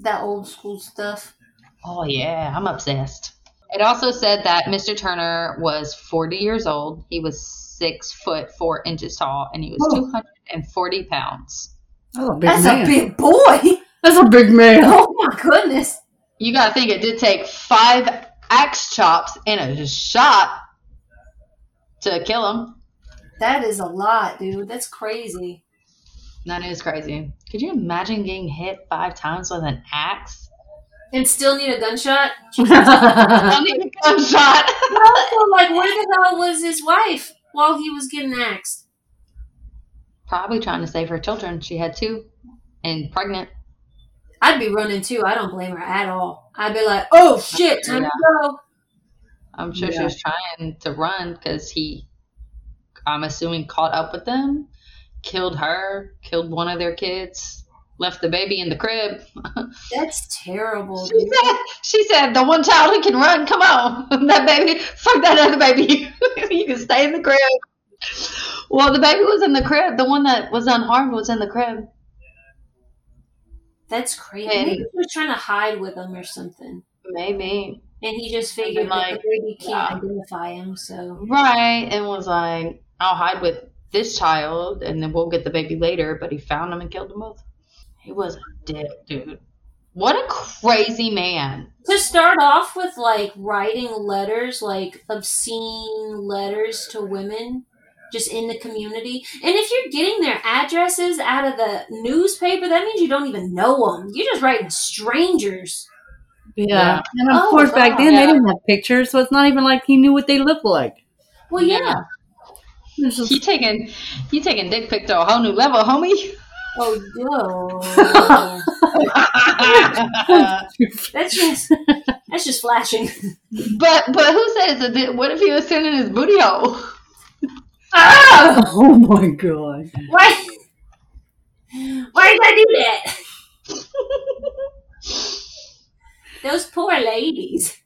That 0.00 0.22
old 0.22 0.48
school 0.48 0.80
stuff. 0.80 1.34
Oh 1.84 2.04
yeah, 2.04 2.52
I'm 2.56 2.66
obsessed. 2.66 3.34
It 3.70 3.82
also 3.82 4.10
said 4.10 4.42
that 4.44 4.64
Mr. 4.64 4.96
Turner 4.96 5.58
was 5.60 5.94
40 5.94 6.36
years 6.36 6.66
old. 6.66 7.04
He 7.10 7.20
was 7.20 7.67
six 7.78 8.12
foot 8.12 8.50
four 8.58 8.82
inches 8.84 9.16
tall, 9.16 9.48
and 9.54 9.62
he 9.64 9.70
was 9.70 9.78
Oh. 9.90 9.96
240 10.00 11.04
pounds. 11.04 11.74
That's 12.14 12.28
a 12.28 12.32
big 12.32 12.40
That's 12.50 12.64
man. 12.64 12.82
a 12.82 12.86
big 12.86 13.16
boy. 13.16 13.60
That's 14.02 14.16
a 14.16 14.28
big 14.28 14.50
man. 14.50 14.82
Oh 14.84 15.14
my 15.18 15.36
goodness. 15.40 15.98
You 16.38 16.52
gotta 16.52 16.72
think 16.74 16.90
it 16.90 17.00
did 17.02 17.18
take 17.18 17.46
five 17.46 18.26
axe 18.50 18.94
chops 18.94 19.36
and 19.46 19.78
a 19.78 19.86
shot 19.86 20.60
to 22.02 22.22
kill 22.24 22.48
him. 22.50 22.74
That 23.40 23.64
is 23.64 23.80
a 23.80 23.86
lot, 23.86 24.38
dude. 24.38 24.68
That's 24.68 24.88
crazy. 24.88 25.64
That 26.46 26.64
is 26.64 26.80
crazy. 26.80 27.30
Could 27.50 27.60
you 27.60 27.72
imagine 27.72 28.22
getting 28.22 28.48
hit 28.48 28.86
five 28.88 29.14
times 29.14 29.50
with 29.50 29.62
an 29.64 29.82
axe? 29.92 30.48
And 31.12 31.26
still 31.26 31.56
need 31.56 31.72
a 31.72 31.80
gunshot? 31.80 32.30
I 32.58 33.60
need 33.64 33.80
a 33.84 33.90
gunshot. 34.02 34.70
Also, 34.92 35.50
like, 35.50 35.70
where 35.70 35.86
the 35.86 36.18
hell 36.24 36.38
was 36.38 36.62
his 36.62 36.84
wife 36.84 37.32
while 37.52 37.78
he 37.78 37.90
was 37.90 38.08
getting 38.08 38.34
axed? 38.34 38.86
Probably 40.26 40.60
trying 40.60 40.80
to 40.82 40.86
save 40.86 41.08
her 41.08 41.18
children. 41.18 41.60
She 41.60 41.78
had 41.78 41.96
two 41.96 42.26
and 42.84 43.10
pregnant. 43.10 43.48
I'd 44.40 44.60
be 44.60 44.68
running 44.68 45.00
too. 45.00 45.22
I 45.24 45.34
don't 45.34 45.50
blame 45.50 45.72
her 45.72 45.82
at 45.82 46.08
all. 46.08 46.52
I'd 46.54 46.74
be 46.74 46.84
like, 46.84 47.06
oh 47.12 47.40
shit, 47.40 47.84
time 47.84 48.04
to 48.04 48.10
go. 48.40 48.58
I'm 49.54 49.72
sure 49.72 49.90
she 49.90 50.02
was 50.02 50.20
trying 50.20 50.76
to 50.80 50.92
run 50.92 51.34
because 51.34 51.70
he, 51.70 52.06
I'm 53.06 53.24
assuming, 53.24 53.66
caught 53.66 53.92
up 53.92 54.12
with 54.12 54.24
them, 54.24 54.68
killed 55.22 55.56
her, 55.56 56.14
killed 56.22 56.50
one 56.50 56.68
of 56.68 56.78
their 56.78 56.94
kids, 56.94 57.64
left 57.98 58.22
the 58.22 58.28
baby 58.28 58.60
in 58.60 58.68
the 58.68 58.76
crib. 58.76 59.22
That's 59.94 60.42
terrible, 60.42 61.06
She 61.06 61.18
dude. 61.18 61.34
said, 61.34 61.56
she 61.82 62.04
said, 62.04 62.32
the 62.32 62.44
one 62.44 62.62
child 62.62 62.94
who 62.94 63.02
can 63.02 63.20
run, 63.20 63.46
come 63.46 63.62
on. 63.62 64.08
That 64.28 64.46
baby, 64.46 64.78
fuck 64.78 65.22
that 65.22 65.38
other 65.38 65.58
baby. 65.58 66.08
you 66.50 66.66
can 66.66 66.78
stay 66.78 67.04
in 67.04 67.12
the 67.12 67.20
crib. 67.20 67.38
Well, 68.70 68.92
the 68.92 69.00
baby 69.00 69.24
was 69.24 69.42
in 69.42 69.52
the 69.52 69.62
crib. 69.62 69.96
The 69.96 70.04
one 70.04 70.24
that 70.24 70.52
was 70.52 70.66
unharmed 70.66 71.12
was 71.12 71.28
in 71.28 71.38
the 71.38 71.46
crib. 71.46 71.88
That's 73.88 74.14
crazy. 74.14 74.48
Maybe 74.48 74.70
he 74.76 74.86
was 74.92 75.10
trying 75.12 75.28
to 75.28 75.34
hide 75.34 75.80
with 75.80 75.94
him 75.94 76.14
or 76.14 76.22
something. 76.22 76.82
Maybe. 77.06 77.82
And 78.02 78.16
he 78.16 78.30
just 78.30 78.54
figured 78.54 78.90
that 78.90 79.14
the 79.14 79.28
baby 79.28 79.56
can't 79.58 79.70
yeah. 79.70 79.96
identify 79.96 80.52
him, 80.52 80.76
so. 80.76 81.26
Right. 81.28 81.88
And 81.90 82.06
was 82.06 82.26
like, 82.26 82.82
I'll 83.00 83.16
hide 83.16 83.40
with 83.40 83.64
this 83.90 84.18
child, 84.18 84.82
and 84.82 85.02
then 85.02 85.12
we'll 85.12 85.30
get 85.30 85.42
the 85.42 85.50
baby 85.50 85.76
later. 85.76 86.18
But 86.20 86.30
he 86.30 86.38
found 86.38 86.72
them 86.72 86.80
and 86.80 86.90
killed 86.90 87.10
them 87.10 87.20
both. 87.20 87.42
He 88.00 88.12
was 88.12 88.36
a 88.36 88.40
dick, 88.64 88.86
dude. 89.06 89.38
What 89.94 90.14
a 90.16 90.28
crazy 90.28 91.10
man. 91.10 91.72
To 91.86 91.98
start 91.98 92.38
off 92.40 92.76
with, 92.76 92.96
like 92.96 93.32
writing 93.36 93.88
letters, 93.92 94.62
like 94.62 95.04
obscene 95.08 96.16
letters 96.18 96.86
to 96.92 97.00
women, 97.02 97.64
just 98.12 98.32
in 98.32 98.46
the 98.48 98.58
community. 98.58 99.24
And 99.42 99.54
if 99.56 99.70
you're 99.72 99.90
getting 99.90 100.20
their 100.22 100.40
addresses 100.44 101.18
out 101.18 101.44
of 101.46 101.56
the 101.56 101.82
newspaper, 101.90 102.68
that 102.68 102.84
means 102.84 103.00
you 103.00 103.08
don't 103.08 103.26
even 103.26 103.54
know 103.54 103.96
them. 103.98 104.10
You're 104.14 104.26
just 104.32 104.42
writing 104.42 104.70
strangers. 104.70 105.88
Yeah. 106.54 106.66
Yeah. 106.66 107.02
And 107.16 107.30
of 107.30 107.42
Oh, 107.44 107.50
course, 107.50 107.72
back 107.72 107.98
then 107.98 108.12
Yeah. 108.14 108.20
they 108.20 108.26
didn't 108.32 108.46
have 108.48 108.64
pictures, 108.68 109.10
so 109.10 109.18
it's 109.20 109.32
not 109.32 109.46
even 109.48 109.64
like 109.64 109.84
he 109.84 109.96
knew 109.96 110.12
what 110.12 110.26
they 110.26 110.38
looked 110.38 110.64
like. 110.64 110.94
Well, 111.50 111.62
yeah. 111.64 111.94
It's 112.98 113.16
just- 113.16 113.30
He 113.32 113.38
taking 113.40 113.90
he 114.30 114.40
taking 114.40 114.70
dick 114.70 114.88
pic 114.90 115.06
to 115.08 115.20
a 115.20 115.24
whole 115.24 115.40
new 115.42 115.52
level, 115.52 115.80
homie. 115.82 116.34
Oh, 116.80 117.00
no. 117.16 117.80
that's 121.12 121.34
just 121.34 121.72
that's 122.28 122.44
just 122.44 122.60
flashing. 122.60 123.08
but 123.78 124.04
but 124.12 124.32
who 124.32 124.48
says 124.60 124.80
it? 124.82 125.14
What 125.14 125.30
if 125.32 125.40
he 125.40 125.50
was 125.50 125.66
sending 125.66 125.94
his 125.94 126.10
booty 126.10 126.38
hole? 126.40 126.76
Ah! 127.94 128.62
oh 128.74 128.94
my 128.94 129.28
god. 129.28 129.90
Why? 130.08 130.46
Why 132.12 132.32
did 132.32 132.40
I 132.42 132.54
do 132.54 132.64
that? 132.78 133.18
Those 136.42 136.66
poor 136.66 136.92
ladies. 136.98 137.76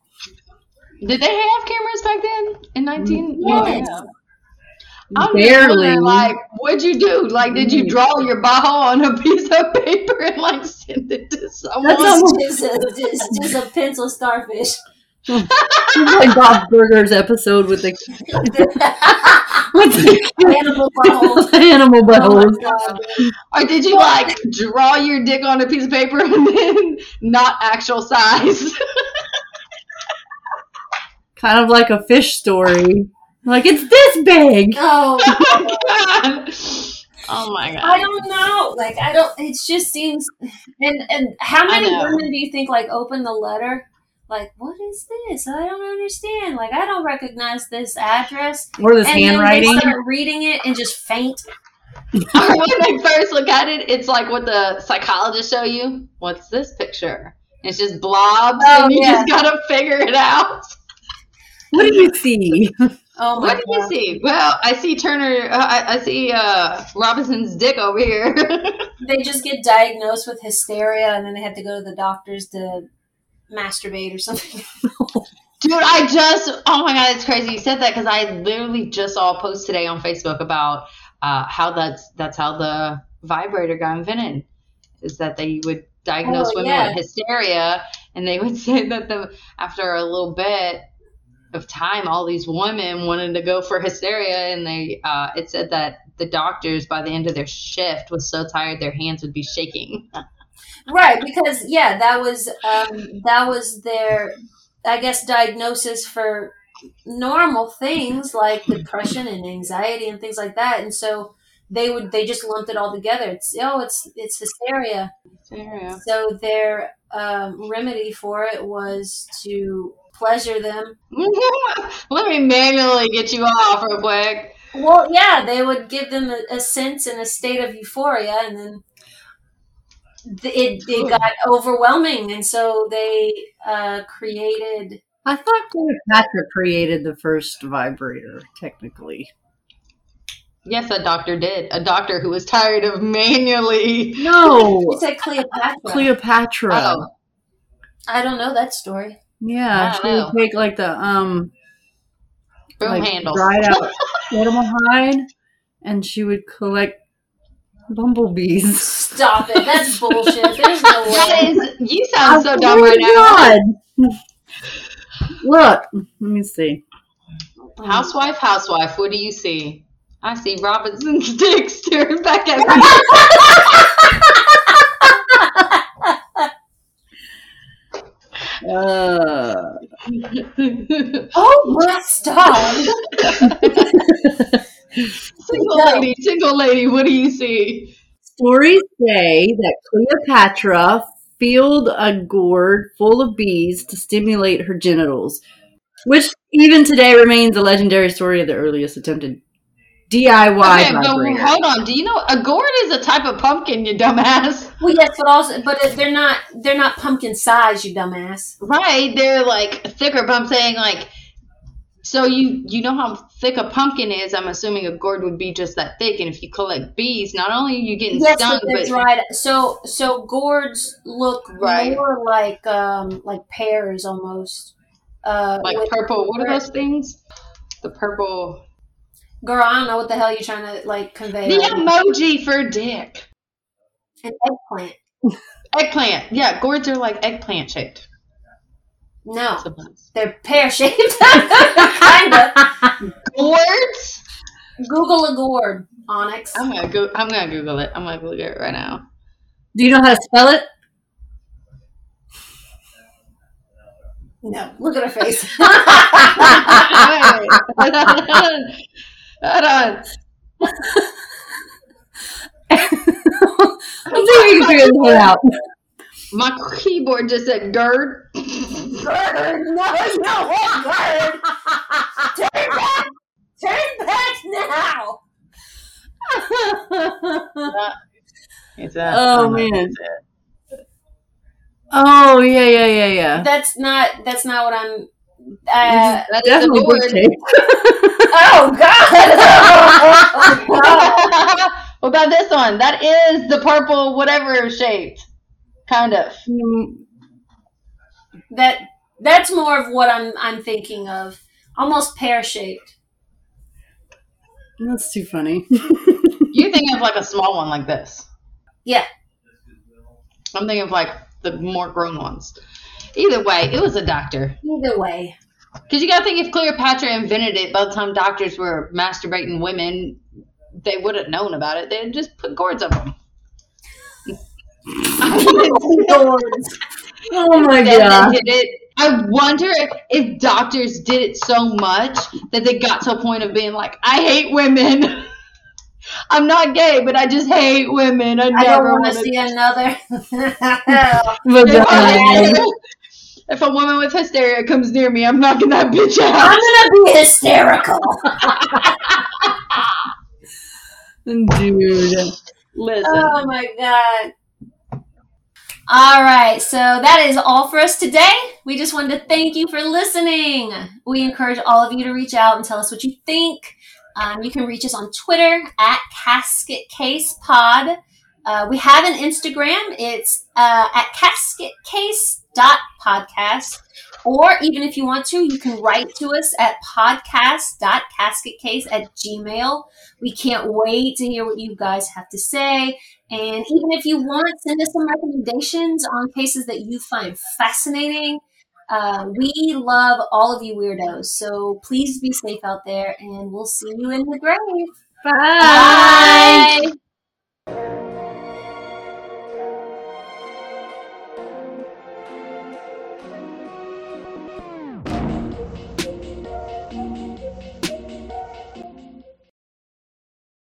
Did 1.01 1.21
they 1.21 1.35
have 1.37 1.67
cameras 1.67 2.03
back 2.03 2.23
then 2.23 2.55
in 2.77 2.85
nineteen? 2.85 3.37
Yes. 3.47 3.87
Yeah. 3.89 4.01
I'm 5.17 5.37
just 5.37 5.49
Barely. 5.49 5.97
like, 5.99 6.37
what'd 6.59 6.83
you 6.83 6.99
do? 6.99 7.29
Like, 7.29 7.55
did 7.55 7.73
you 7.73 7.83
mm-hmm. 7.85 7.89
draw 7.91 8.19
your 8.21 8.43
butthole 8.43 8.65
on 8.65 9.05
a 9.05 9.17
piece 9.23 9.45
of 9.51 9.75
paper 9.75 10.23
and 10.23 10.37
like 10.41 10.65
send 10.65 11.11
it 11.13 11.31
to 11.31 11.51
someone? 11.51 11.97
That's 11.97 12.03
Just, 12.03 12.23
almost- 12.23 12.41
just, 12.41 12.63
a, 12.63 13.01
just, 13.01 13.31
just 13.43 13.55
a 13.55 13.71
pencil 13.71 14.09
starfish. 14.09 14.75
It's 15.95 16.15
like 16.15 16.35
Bob's 16.35 16.67
Burgers 16.71 17.13
episode 17.13 17.67
with 17.67 17.83
the 17.83 17.91
with 19.75 19.93
the 19.95 20.57
Animal 20.59 20.91
butthole. 21.05 21.53
animal 21.55 22.01
Oh 22.01 22.03
buttholes. 22.03 22.61
God. 22.61 22.99
Or 23.55 23.65
did 23.69 23.85
you 23.85 23.97
like 23.97 24.37
draw 24.51 24.97
your 24.97 25.23
dick 25.23 25.45
on 25.45 25.61
a 25.61 25.67
piece 25.69 25.85
of 25.85 25.91
paper 25.91 26.19
and 26.19 26.47
then 26.47 26.99
not 27.21 27.57
actual 27.61 28.03
size? 28.03 28.75
kind 31.37 31.59
of 31.61 31.69
like 31.69 31.91
a 31.91 32.03
fish 32.05 32.35
story. 32.39 33.07
Like 33.45 33.67
it's 33.67 33.89
this 33.89 34.25
big. 34.25 34.75
Oh, 34.79 35.19
oh 37.29 37.53
my 37.53 37.73
god. 37.73 37.81
I 37.83 38.01
don't 38.01 38.29
know. 38.29 38.75
Like 38.77 38.99
I 38.99 39.13
don't. 39.13 39.33
It 39.39 39.57
just 39.67 39.93
seems. 39.93 40.27
And 40.81 41.03
and 41.11 41.29
how 41.41 41.65
many 41.67 41.91
women 41.91 42.31
do 42.31 42.37
you 42.37 42.51
think 42.51 42.69
like 42.69 42.89
open 42.89 43.23
the 43.23 43.33
letter? 43.33 43.89
Like 44.29 44.53
what 44.57 44.77
is 44.81 45.07
this? 45.29 45.47
I 45.49 45.67
don't 45.67 45.83
understand. 45.83 46.57
Like 46.57 46.73
I 46.73 46.87
don't 46.87 47.05
recognize 47.05 47.69
this 47.69 47.97
address. 47.97 48.71
Or 48.81 48.95
this 48.95 49.09
and 49.09 49.21
handwriting. 49.21 49.65
then 49.69 49.75
they 49.77 49.81
start 49.81 50.07
reading 50.07 50.43
it 50.45 50.61
and 50.65 50.77
just 50.77 50.97
faint. 50.97 51.41
When 52.13 52.81
they 52.81 52.99
first 53.03 53.33
look 53.33 53.49
at 53.49 53.69
it, 53.69 53.89
it's 53.91 54.09
like 54.09 54.31
what 54.31 54.47
the 54.47 54.81
psychologists 54.81 55.53
show 55.53 55.63
you. 55.65 56.09
What's 56.19 56.49
this 56.49 56.75
picture? 56.77 57.35
It's 57.63 57.79
just 57.79 58.01
blobs, 58.01 58.65
Oh, 58.67 58.85
and 58.85 58.93
you 58.93 59.01
yeah. 59.03 59.25
just 59.27 59.29
gotta 59.29 59.59
figure 59.69 59.99
it 59.99 60.15
out. 60.15 60.63
What 61.71 61.83
do 61.85 61.95
you 61.95 62.11
see? 62.15 62.71
Oh 63.19 63.41
my 63.41 63.49
What 63.49 63.57
do 63.59 63.63
you 63.69 63.89
see? 63.89 64.21
Well, 64.23 64.59
I 64.63 64.75
see 64.75 64.97
Turner. 64.97 65.49
Uh, 65.51 65.57
I, 65.59 65.95
I 65.95 65.99
see 65.99 66.33
uh, 66.33 66.85
Robinson's 66.97 67.57
dick 67.57 67.77
over 67.79 67.99
here. 67.99 68.35
They 69.09 69.17
just 69.25 69.43
get 69.43 69.65
diagnosed 69.65 70.29
with 70.29 70.41
hysteria 70.41 71.09
and 71.09 71.27
then 71.27 71.35
they 71.35 71.43
have 71.43 71.57
to 71.57 71.63
go 71.65 71.79
to 71.79 71.83
the 71.91 71.97
doctors 71.97 72.47
to 72.51 72.83
masturbate 73.53 74.15
or 74.15 74.19
something. 74.19 74.63
Dude, 75.61 75.73
I 75.73 76.07
just, 76.07 76.63
oh 76.67 76.85
my 76.85 76.93
God, 76.95 77.17
it's 77.17 77.25
crazy 77.25 77.53
you 77.53 77.59
said 77.59 77.81
that 77.81 77.91
because 77.91 78.07
I 78.07 78.31
literally 78.31 78.91
just 78.91 79.15
saw 79.15 79.37
a 79.37 79.41
post 79.41 79.67
today 79.67 79.87
on 79.89 80.01
Facebook 80.01 80.41
about 80.41 80.87
uh, 81.21 81.45
how 81.49 81.73
that's 81.73 82.11
that's 82.13 82.37
how 82.37 82.59
the 82.59 83.03
vibrator 83.23 83.77
got 83.77 83.99
invented. 83.99 84.45
Is 85.03 85.19
that 85.19 85.37
they 85.37 85.61
would 85.65 85.85
diagnose 86.05 86.49
Oh, 86.49 86.53
women 86.57 86.71
yeah. 86.71 86.89
with 86.89 86.97
hysteria, 86.97 87.83
and 88.15 88.27
they 88.27 88.39
would 88.39 88.57
say 88.67 88.89
that 88.89 89.09
the 89.09 89.33
after 89.59 89.95
a 89.95 90.03
little 90.03 90.33
bit 90.35 90.81
of 91.55 91.67
time, 91.67 92.09
all 92.09 92.27
these 92.27 92.47
women 92.47 93.07
wanted 93.07 93.35
to 93.35 93.43
go 93.43 93.63
for 93.63 93.81
hysteria, 93.81 94.55
and 94.55 94.67
they 94.67 95.01
uh, 95.05 95.31
it 95.37 95.51
said 95.51 95.71
that 95.71 95.99
the 96.19 96.27
doctors 96.27 96.87
by 96.87 97.03
the 97.03 97.11
end 97.11 97.27
of 97.27 97.35
their 97.35 97.47
shift 97.47 98.11
was 98.11 98.29
so 98.31 98.47
tired 98.47 98.81
their 98.81 98.93
hands 98.93 99.23
would 99.23 99.33
be 99.33 99.43
shaking. 99.43 100.09
Right, 100.93 101.23
because 101.25 101.65
yeah, 101.69 101.99
that 101.99 102.21
was 102.21 102.49
um, 102.49 103.21
that 103.25 103.47
was 103.47 103.83
their, 103.83 104.35
I 104.85 105.01
guess, 105.01 105.25
diagnosis 105.25 106.07
for 106.07 106.55
normal 107.07 107.71
things 107.71 108.35
like 108.35 108.65
depression 108.65 109.29
and 109.29 109.47
anxiety 109.47 110.09
and 110.09 110.21
things 110.21 110.37
like 110.37 110.57
that, 110.57 110.81
and 110.81 110.93
so 110.93 111.35
they 111.71 111.91
would 111.91 112.11
they 112.11 112.27
just 112.27 112.45
lumped 112.45 112.69
it 112.69 112.77
all 112.77 112.93
together. 112.93 113.31
It's 113.31 113.55
oh, 113.61 113.81
it's 113.81 114.11
it's 114.17 114.39
hysteria. 114.39 115.13
Hysteria. 115.39 115.99
So 116.07 116.39
their 116.41 116.97
um, 117.13 117.71
remedy 117.71 118.13
for 118.13 118.45
it 118.45 118.65
was 118.65 119.29
to 119.45 119.95
pleasure 120.23 120.63
them. 120.63 120.95
Let 122.11 122.29
me 122.29 122.39
manually 122.39 123.09
get 123.09 123.33
you 123.33 123.43
off 123.43 123.83
real 123.83 124.01
quick. 124.01 124.55
Well, 124.75 125.09
yeah, 125.13 125.45
they 125.45 125.63
would 125.63 125.89
give 125.89 126.11
them 126.11 126.31
a, 126.31 126.57
a 126.57 126.61
sense 126.61 127.07
and 127.07 127.21
a 127.21 127.27
state 127.27 127.63
of 127.63 127.75
euphoria, 127.75 128.39
and 128.45 128.57
then 128.57 128.83
it 130.45 130.85
it 130.89 131.09
got 131.09 131.33
overwhelming, 131.47 132.31
and 132.31 132.47
so 132.47 132.87
they 132.91 133.33
uh, 133.67 134.05
created. 134.05 135.03
I 135.27 135.37
thought 135.37 135.71
Cleopatra 135.71 136.43
created 136.53 137.05
the 137.05 137.17
first 137.17 137.63
vibrator, 137.63 138.41
technically. 138.59 139.29
Yes, 140.65 140.91
a 140.93 141.03
doctor 141.03 141.39
did. 141.39 141.69
A 141.73 141.83
doctor 141.83 142.21
who 142.21 142.31
was 142.31 142.45
tired 142.45 142.85
of 142.85 143.03
manually. 143.03 144.15
No, 144.19 144.81
You 144.81 144.99
said 145.01 145.19
Cleopatra. 145.19 145.77
Cleopatra. 145.87 146.71
Oh, 146.73 147.07
I 148.07 148.23
don't 148.23 148.39
know 148.39 148.55
that 148.55 148.73
story. 148.73 149.22
Yeah, 149.45 149.93
she 149.93 150.03
don't 150.03 150.35
would 150.35 150.41
take 150.41 150.55
like 150.55 150.77
the 150.77 150.91
um 150.99 151.51
broom 152.79 152.91
like 152.93 153.05
handles. 153.05 153.37
dried 153.37 153.65
out 153.65 153.91
animal 154.33 154.63
hide, 154.89 155.21
and 155.83 156.05
she 156.05 156.25
would 156.25 156.47
collect 156.47 157.01
bumblebees. 157.91 158.81
Stop 158.81 159.49
it. 159.51 159.65
That's 159.65 159.99
bullshit. 160.01 160.57
There's 160.57 160.83
no 160.83 161.03
way. 161.05 161.51
is, 161.51 161.77
you 161.93 162.05
sound 162.15 162.43
so 162.45 162.53
I 162.53 162.57
dumb 162.57 162.79
swear 162.79 162.91
right 162.91 163.01
to 163.01 163.01
now. 163.99 164.09
God. 164.09 164.19
Look, 165.45 165.85
let 166.21 166.31
me 166.31 166.43
see. 166.43 166.85
Housewife, 167.85 168.37
housewife, 168.37 168.97
what 168.99 169.11
do 169.11 169.17
you 169.19 169.33
see? 169.33 169.85
I 170.23 170.35
see 170.35 170.57
Robinson's 170.63 171.37
dick 171.39 171.69
staring 171.69 172.23
back 172.23 172.49
at 172.49 172.59
me. 172.59 172.65
Uh, 178.73 179.55
Oh 181.35 181.77
my 181.79 182.01
stop. 182.05 182.57
single 184.93 185.85
lady, 185.87 186.15
single 186.21 186.57
lady, 186.57 186.87
what 186.87 187.07
do 187.07 187.13
you 187.13 187.31
see? 187.31 187.97
stories 188.23 188.83
say 189.01 189.47
that 189.47 189.77
Cleopatra 189.91 191.05
filled 191.39 191.89
a 191.97 192.23
gourd 192.23 192.91
full 192.97 193.21
of 193.21 193.37
bees 193.37 193.85
to 193.87 193.97
stimulate 193.97 194.63
her 194.63 194.75
genitals, 194.75 195.41
which 196.07 196.33
even 196.53 196.85
today 196.85 197.15
remains 197.15 197.57
a 197.57 197.61
legendary 197.63 198.11
story 198.11 198.41
of 198.41 198.47
the 198.47 198.55
earliest 198.55 198.97
attempted 198.97 199.41
DIY 200.13 200.83
Okay, 200.83 200.93
but 200.93 201.07
hold 201.07 201.65
on. 201.65 201.85
Do 201.85 201.93
you 201.93 202.05
know 202.05 202.23
a 202.29 202.43
gourd 202.43 202.71
is 202.85 202.93
a 202.93 203.01
type 203.01 203.25
of 203.25 203.39
pumpkin, 203.39 203.85
you 203.87 203.97
dumbass? 203.97 204.71
Well, 204.83 204.95
yes, 204.95 205.11
but 205.17 205.29
also, 205.29 205.63
but 205.63 205.79
they're 205.97 206.11
not. 206.11 206.39
They're 206.55 206.77
not 206.77 206.97
pumpkin 206.97 207.35
size, 207.37 207.85
you 207.85 207.95
dumbass. 207.95 208.57
Right, 208.61 209.15
they're 209.17 209.45
like 209.45 209.83
thicker, 209.97 210.27
but 210.27 210.35
I'm 210.35 210.47
saying 210.49 210.75
like 210.75 211.09
so 212.03 212.25
you 212.27 212.65
you 212.67 212.83
know 212.83 212.95
how 212.95 213.15
thick 213.15 213.57
a 213.57 213.71
pumpkin 213.71 214.11
is, 214.11 214.35
I'm 214.35 214.49
assuming 214.49 214.87
a 214.87 214.97
gourd 214.97 215.23
would 215.23 215.39
be 215.39 215.55
just 215.55 215.77
that 215.77 215.99
thick, 216.01 216.19
and 216.19 216.29
if 216.29 216.43
you 216.43 216.51
collect 216.51 216.97
bees, 216.97 217.33
not 217.33 217.53
only 217.53 217.77
are 217.77 217.79
you 217.79 217.97
getting 217.97 218.19
Yes, 218.21 218.37
stung, 218.41 218.59
but 218.61 218.67
they're 218.67 218.79
but 218.79 218.89
dried. 218.89 219.21
So, 219.31 219.79
so 219.85 220.27
gourds 220.27 221.01
look 221.05 221.49
Right. 221.61 221.93
more 221.93 222.23
like 222.25 222.67
um 222.67 223.23
like 223.25 223.49
pears 223.49 224.05
almost. 224.05 224.75
Uh, 225.23 225.61
like 225.63 225.77
purple 225.89 226.27
what 226.27 226.41
are 226.41 226.53
those 226.53 226.71
things? 226.71 227.23
The 227.83 227.91
purple 227.91 228.67
girl, 229.45 229.63
I 229.65 229.79
don't 229.79 229.87
know 229.89 229.97
what 229.97 230.09
the 230.09 230.17
hell 230.17 230.31
you're 230.33 230.43
trying 230.43 230.83
to 230.83 230.87
like 230.89 231.15
convey. 231.15 231.49
The 231.49 231.59
right 231.59 231.79
now. 231.79 232.03
emoji 232.03 232.45
for 232.45 232.69
dick. 232.69 233.29
An 234.25 234.33
eggplant. 234.47 234.95
Eggplant. 235.79 236.31
Yeah, 236.33 236.61
gourds 236.61 236.87
are 236.89 236.97
like 236.97 237.25
eggplant 237.25 237.71
shaped. 237.71 238.09
No, 239.25 239.57
Sometimes. 239.63 240.11
they're 240.15 240.37
pear 240.45 240.71
shaped. 240.71 240.99
Kinda. 241.21 242.53
Gourds? 243.39 244.23
Google 244.89 245.25
a 245.27 245.35
gourd. 245.35 245.87
onyx. 246.09 246.53
I'm 246.59 246.71
gonna 246.73 246.89
go. 246.89 247.09
I'm 247.15 247.29
gonna 247.29 247.49
Google 247.51 247.79
it. 247.79 247.91
I'm 247.95 248.03
gonna 248.05 248.19
Google 248.19 248.41
it 248.41 248.59
right 248.61 248.73
now. 248.73 249.07
Do 249.77 249.85
you 249.85 249.91
know 249.93 250.03
how 250.03 250.15
to 250.15 250.21
spell 250.23 250.49
it? 250.49 250.63
No, 254.43 254.73
look 254.81 254.97
at 254.97 255.05
her 255.05 255.09
face. 255.09 255.47
Wait. 259.43 259.51
Hold 259.51 259.65
on. 259.65 260.05
Hold 260.61 260.73
on. 263.61 263.79
Let's 264.11 264.31
we 264.45 264.59
can 264.61 264.69
figure 264.69 264.87
this 264.87 264.91
one 264.95 265.15
out. 265.17 265.39
My 266.33 266.57
keyboard 266.79 267.29
just 267.29 267.47
said 267.47 267.73
GERD. 267.75 268.29
Bird, 268.35 269.67
no, 269.67 269.93
no, 270.23 270.83
bird. 270.85 271.41
Turn 272.37 272.69
back, 272.71 273.07
turn 273.63 274.07
back 274.07 274.37
now. 274.47 275.21
It's 278.77 278.97
a, 278.97 279.13
Oh, 279.15 279.51
man. 279.51 279.69
it. 279.75 279.93
oh 281.93 282.41
yeah, 282.41 282.67
yeah, 282.69 282.87
yeah, 282.87 283.07
yeah. 283.07 283.43
That's 283.43 283.77
not. 283.79 284.11
That's 284.25 284.45
not 284.45 284.65
what 284.65 284.75
I'm. 284.75 285.09
Uh, 285.67 286.25
That's 286.31 286.43
the 286.45 286.51
Definitely 286.51 286.81
board. 286.83 287.01
book 287.01 287.11
tape. 287.11 287.31
oh 288.33 288.75
God! 288.79 289.13
what 292.01 292.09
about 292.09 292.31
this 292.31 292.42
one? 292.53 292.79
That 292.79 293.03
is 293.03 293.49
the 293.49 293.61
purple 293.61 294.17
whatever 294.17 294.71
shaped. 294.71 295.27
Kind 295.89 296.15
of. 296.15 296.33
Mm, 296.49 296.99
that 298.53 298.81
that's 299.21 299.51
more 299.51 299.79
of 299.79 299.93
what 299.93 300.11
I'm 300.11 300.33
I'm 300.39 300.63
thinking 300.63 301.09
of. 301.09 301.41
Almost 301.77 302.17
pear 302.17 302.43
shaped. 302.43 302.97
That's 304.79 305.13
too 305.13 305.25
funny. 305.25 305.67
you 305.71 306.71
think 306.71 306.93
of 306.95 307.01
like 307.01 307.17
a 307.17 307.25
small 307.25 307.57
one 307.57 307.69
like 307.69 307.87
this. 307.87 308.27
Yeah. 308.85 309.05
I'm 310.55 310.67
thinking 310.67 310.83
of 310.83 310.91
like 310.91 311.09
the 311.43 311.57
more 311.59 311.91
grown 311.91 312.17
ones. 312.19 312.59
Either 313.17 313.43
way, 313.43 313.71
it 313.73 313.81
was 313.81 313.97
a 313.97 314.05
doctor. 314.05 314.57
Either 314.65 314.99
way. 314.99 315.37
Because 315.73 316.03
you 316.03 316.09
gotta 316.09 316.25
think 316.25 316.45
if 316.45 316.53
Cleopatra 316.53 317.15
invented 317.15 317.57
it, 317.57 317.73
by 317.73 317.85
the 317.85 317.93
time 317.93 318.13
doctors 318.13 318.59
were 318.59 318.91
masturbating 318.95 319.61
women, 319.61 320.21
they 320.85 320.99
would 320.99 321.15
have 321.15 321.29
known 321.29 321.55
about 321.55 321.79
it. 321.79 321.91
They'd 321.91 322.13
just 322.13 322.37
put 322.39 322.57
cords 322.57 322.83
on 322.83 322.91
them. 322.91 323.15
oh 327.33 327.61
my 327.61 327.83
Then 327.83 328.01
god. 328.01 328.35
it. 328.35 328.81
I 328.99 329.25
wonder 329.29 329.69
if, 329.69 329.91
if 330.11 330.39
doctors 330.41 331.01
did 331.01 331.23
it 331.23 331.37
so 331.37 331.75
much 331.77 332.19
that 332.53 332.65
they 332.65 332.79
got 332.79 333.01
to 333.03 333.19
a 333.19 333.23
point 333.23 333.43
of 333.43 333.55
being 333.55 333.73
like, 333.73 333.99
I 334.03 334.21
hate 334.23 334.53
women. 334.53 335.25
I'm 336.31 336.47
not 336.47 336.75
gay, 336.75 337.03
but 337.05 337.17
I 337.17 337.27
just 337.27 337.49
hate 337.49 337.87
women. 337.91 338.39
I, 338.41 338.47
I 338.47 338.51
don't 338.51 338.65
never 338.65 338.93
want 338.93 339.07
to 339.07 339.15
see 339.15 339.37
another. 339.37 339.97
Vagina. 341.47 342.65
If 343.49 343.61
a 343.61 343.71
woman 343.71 343.99
with 343.99 344.13
hysteria 344.13 344.65
comes 344.65 344.93
near 344.93 345.11
me, 345.11 345.27
I'm 345.27 345.41
knocking 345.41 345.69
that 345.71 345.93
bitch 345.93 346.19
out. 346.19 346.35
I'm 346.35 346.59
gonna 346.59 347.05
be 347.05 347.19
hysterical. 347.19 347.99
Dude. 351.25 352.35
Listen. 352.75 353.05
Oh 353.07 353.45
my 353.47 353.67
god. 353.79 354.33
All 355.89 356.23
right, 356.23 356.63
so 356.63 356.77
that 356.77 357.27
is 357.29 357.37
all 357.37 357.67
for 357.69 357.79
us 357.79 357.99
today. 357.99 358.33
We 358.65 358.79
just 358.79 358.95
wanted 358.95 359.19
to 359.19 359.25
thank 359.27 359.57
you 359.57 359.67
for 359.69 359.83
listening. 359.83 360.73
We 361.05 361.23
encourage 361.23 361.59
all 361.67 361.85
of 361.85 361.93
you 361.93 362.05
to 362.05 362.13
reach 362.13 362.35
out 362.35 362.57
and 362.57 362.65
tell 362.65 362.79
us 362.79 362.91
what 362.91 363.05
you 363.05 363.15
think. 363.27 363.77
Um, 364.17 364.43
you 364.43 364.51
can 364.51 364.65
reach 364.65 364.85
us 364.85 364.95
on 364.95 365.11
Twitter 365.13 365.63
at 365.79 365.99
Casket 366.25 366.89
Case 366.89 367.35
Pod. 367.43 367.99
Uh, 368.47 368.67
we 368.71 368.79
have 368.79 369.05
an 369.05 369.15
Instagram. 369.15 369.95
It's 369.99 370.47
uh, 370.57 370.89
at 370.95 371.07
casketcase.podcast. 371.15 373.79
Or 374.25 374.53
even 374.61 374.83
if 374.83 374.97
you 374.97 375.05
want 375.05 375.27
to, 375.27 375.43
you 375.43 375.59
can 375.59 375.81
write 375.83 376.15
to 376.17 376.29
us 376.35 376.55
at 376.59 376.77
podcast.casketcase 376.97 378.87
at 378.91 379.15
gmail. 379.17 379.85
We 380.21 380.33
can't 380.33 380.67
wait 380.73 381.17
to 381.17 381.27
hear 381.27 381.45
what 381.45 381.59
you 381.59 381.75
guys 381.77 382.09
have 382.11 382.29
to 382.31 382.39
say. 382.39 382.99
And 383.31 383.65
even 383.69 383.93
if 383.93 384.05
you 384.05 384.19
want, 384.19 384.61
send 384.61 384.81
us 384.81 384.93
some 384.93 385.07
recommendations 385.09 386.07
on 386.07 386.31
cases 386.33 386.67
that 386.67 386.81
you 386.81 386.99
find 386.99 387.37
fascinating. 387.59 388.39
Uh, 388.89 389.27
we 389.37 389.75
love 389.75 390.21
all 390.31 390.55
of 390.57 390.63
you 390.63 390.75
weirdos. 390.77 391.27
So 391.27 391.81
please 391.83 392.21
be 392.21 392.33
safe 392.33 392.61
out 392.63 392.81
there, 392.85 393.17
and 393.19 393.51
we'll 393.51 393.65
see 393.65 393.93
you 393.97 394.11
in 394.11 394.21
the 394.21 394.39
grave. 394.39 394.59
Bye. 395.25 396.93
Bye. 397.67 398.09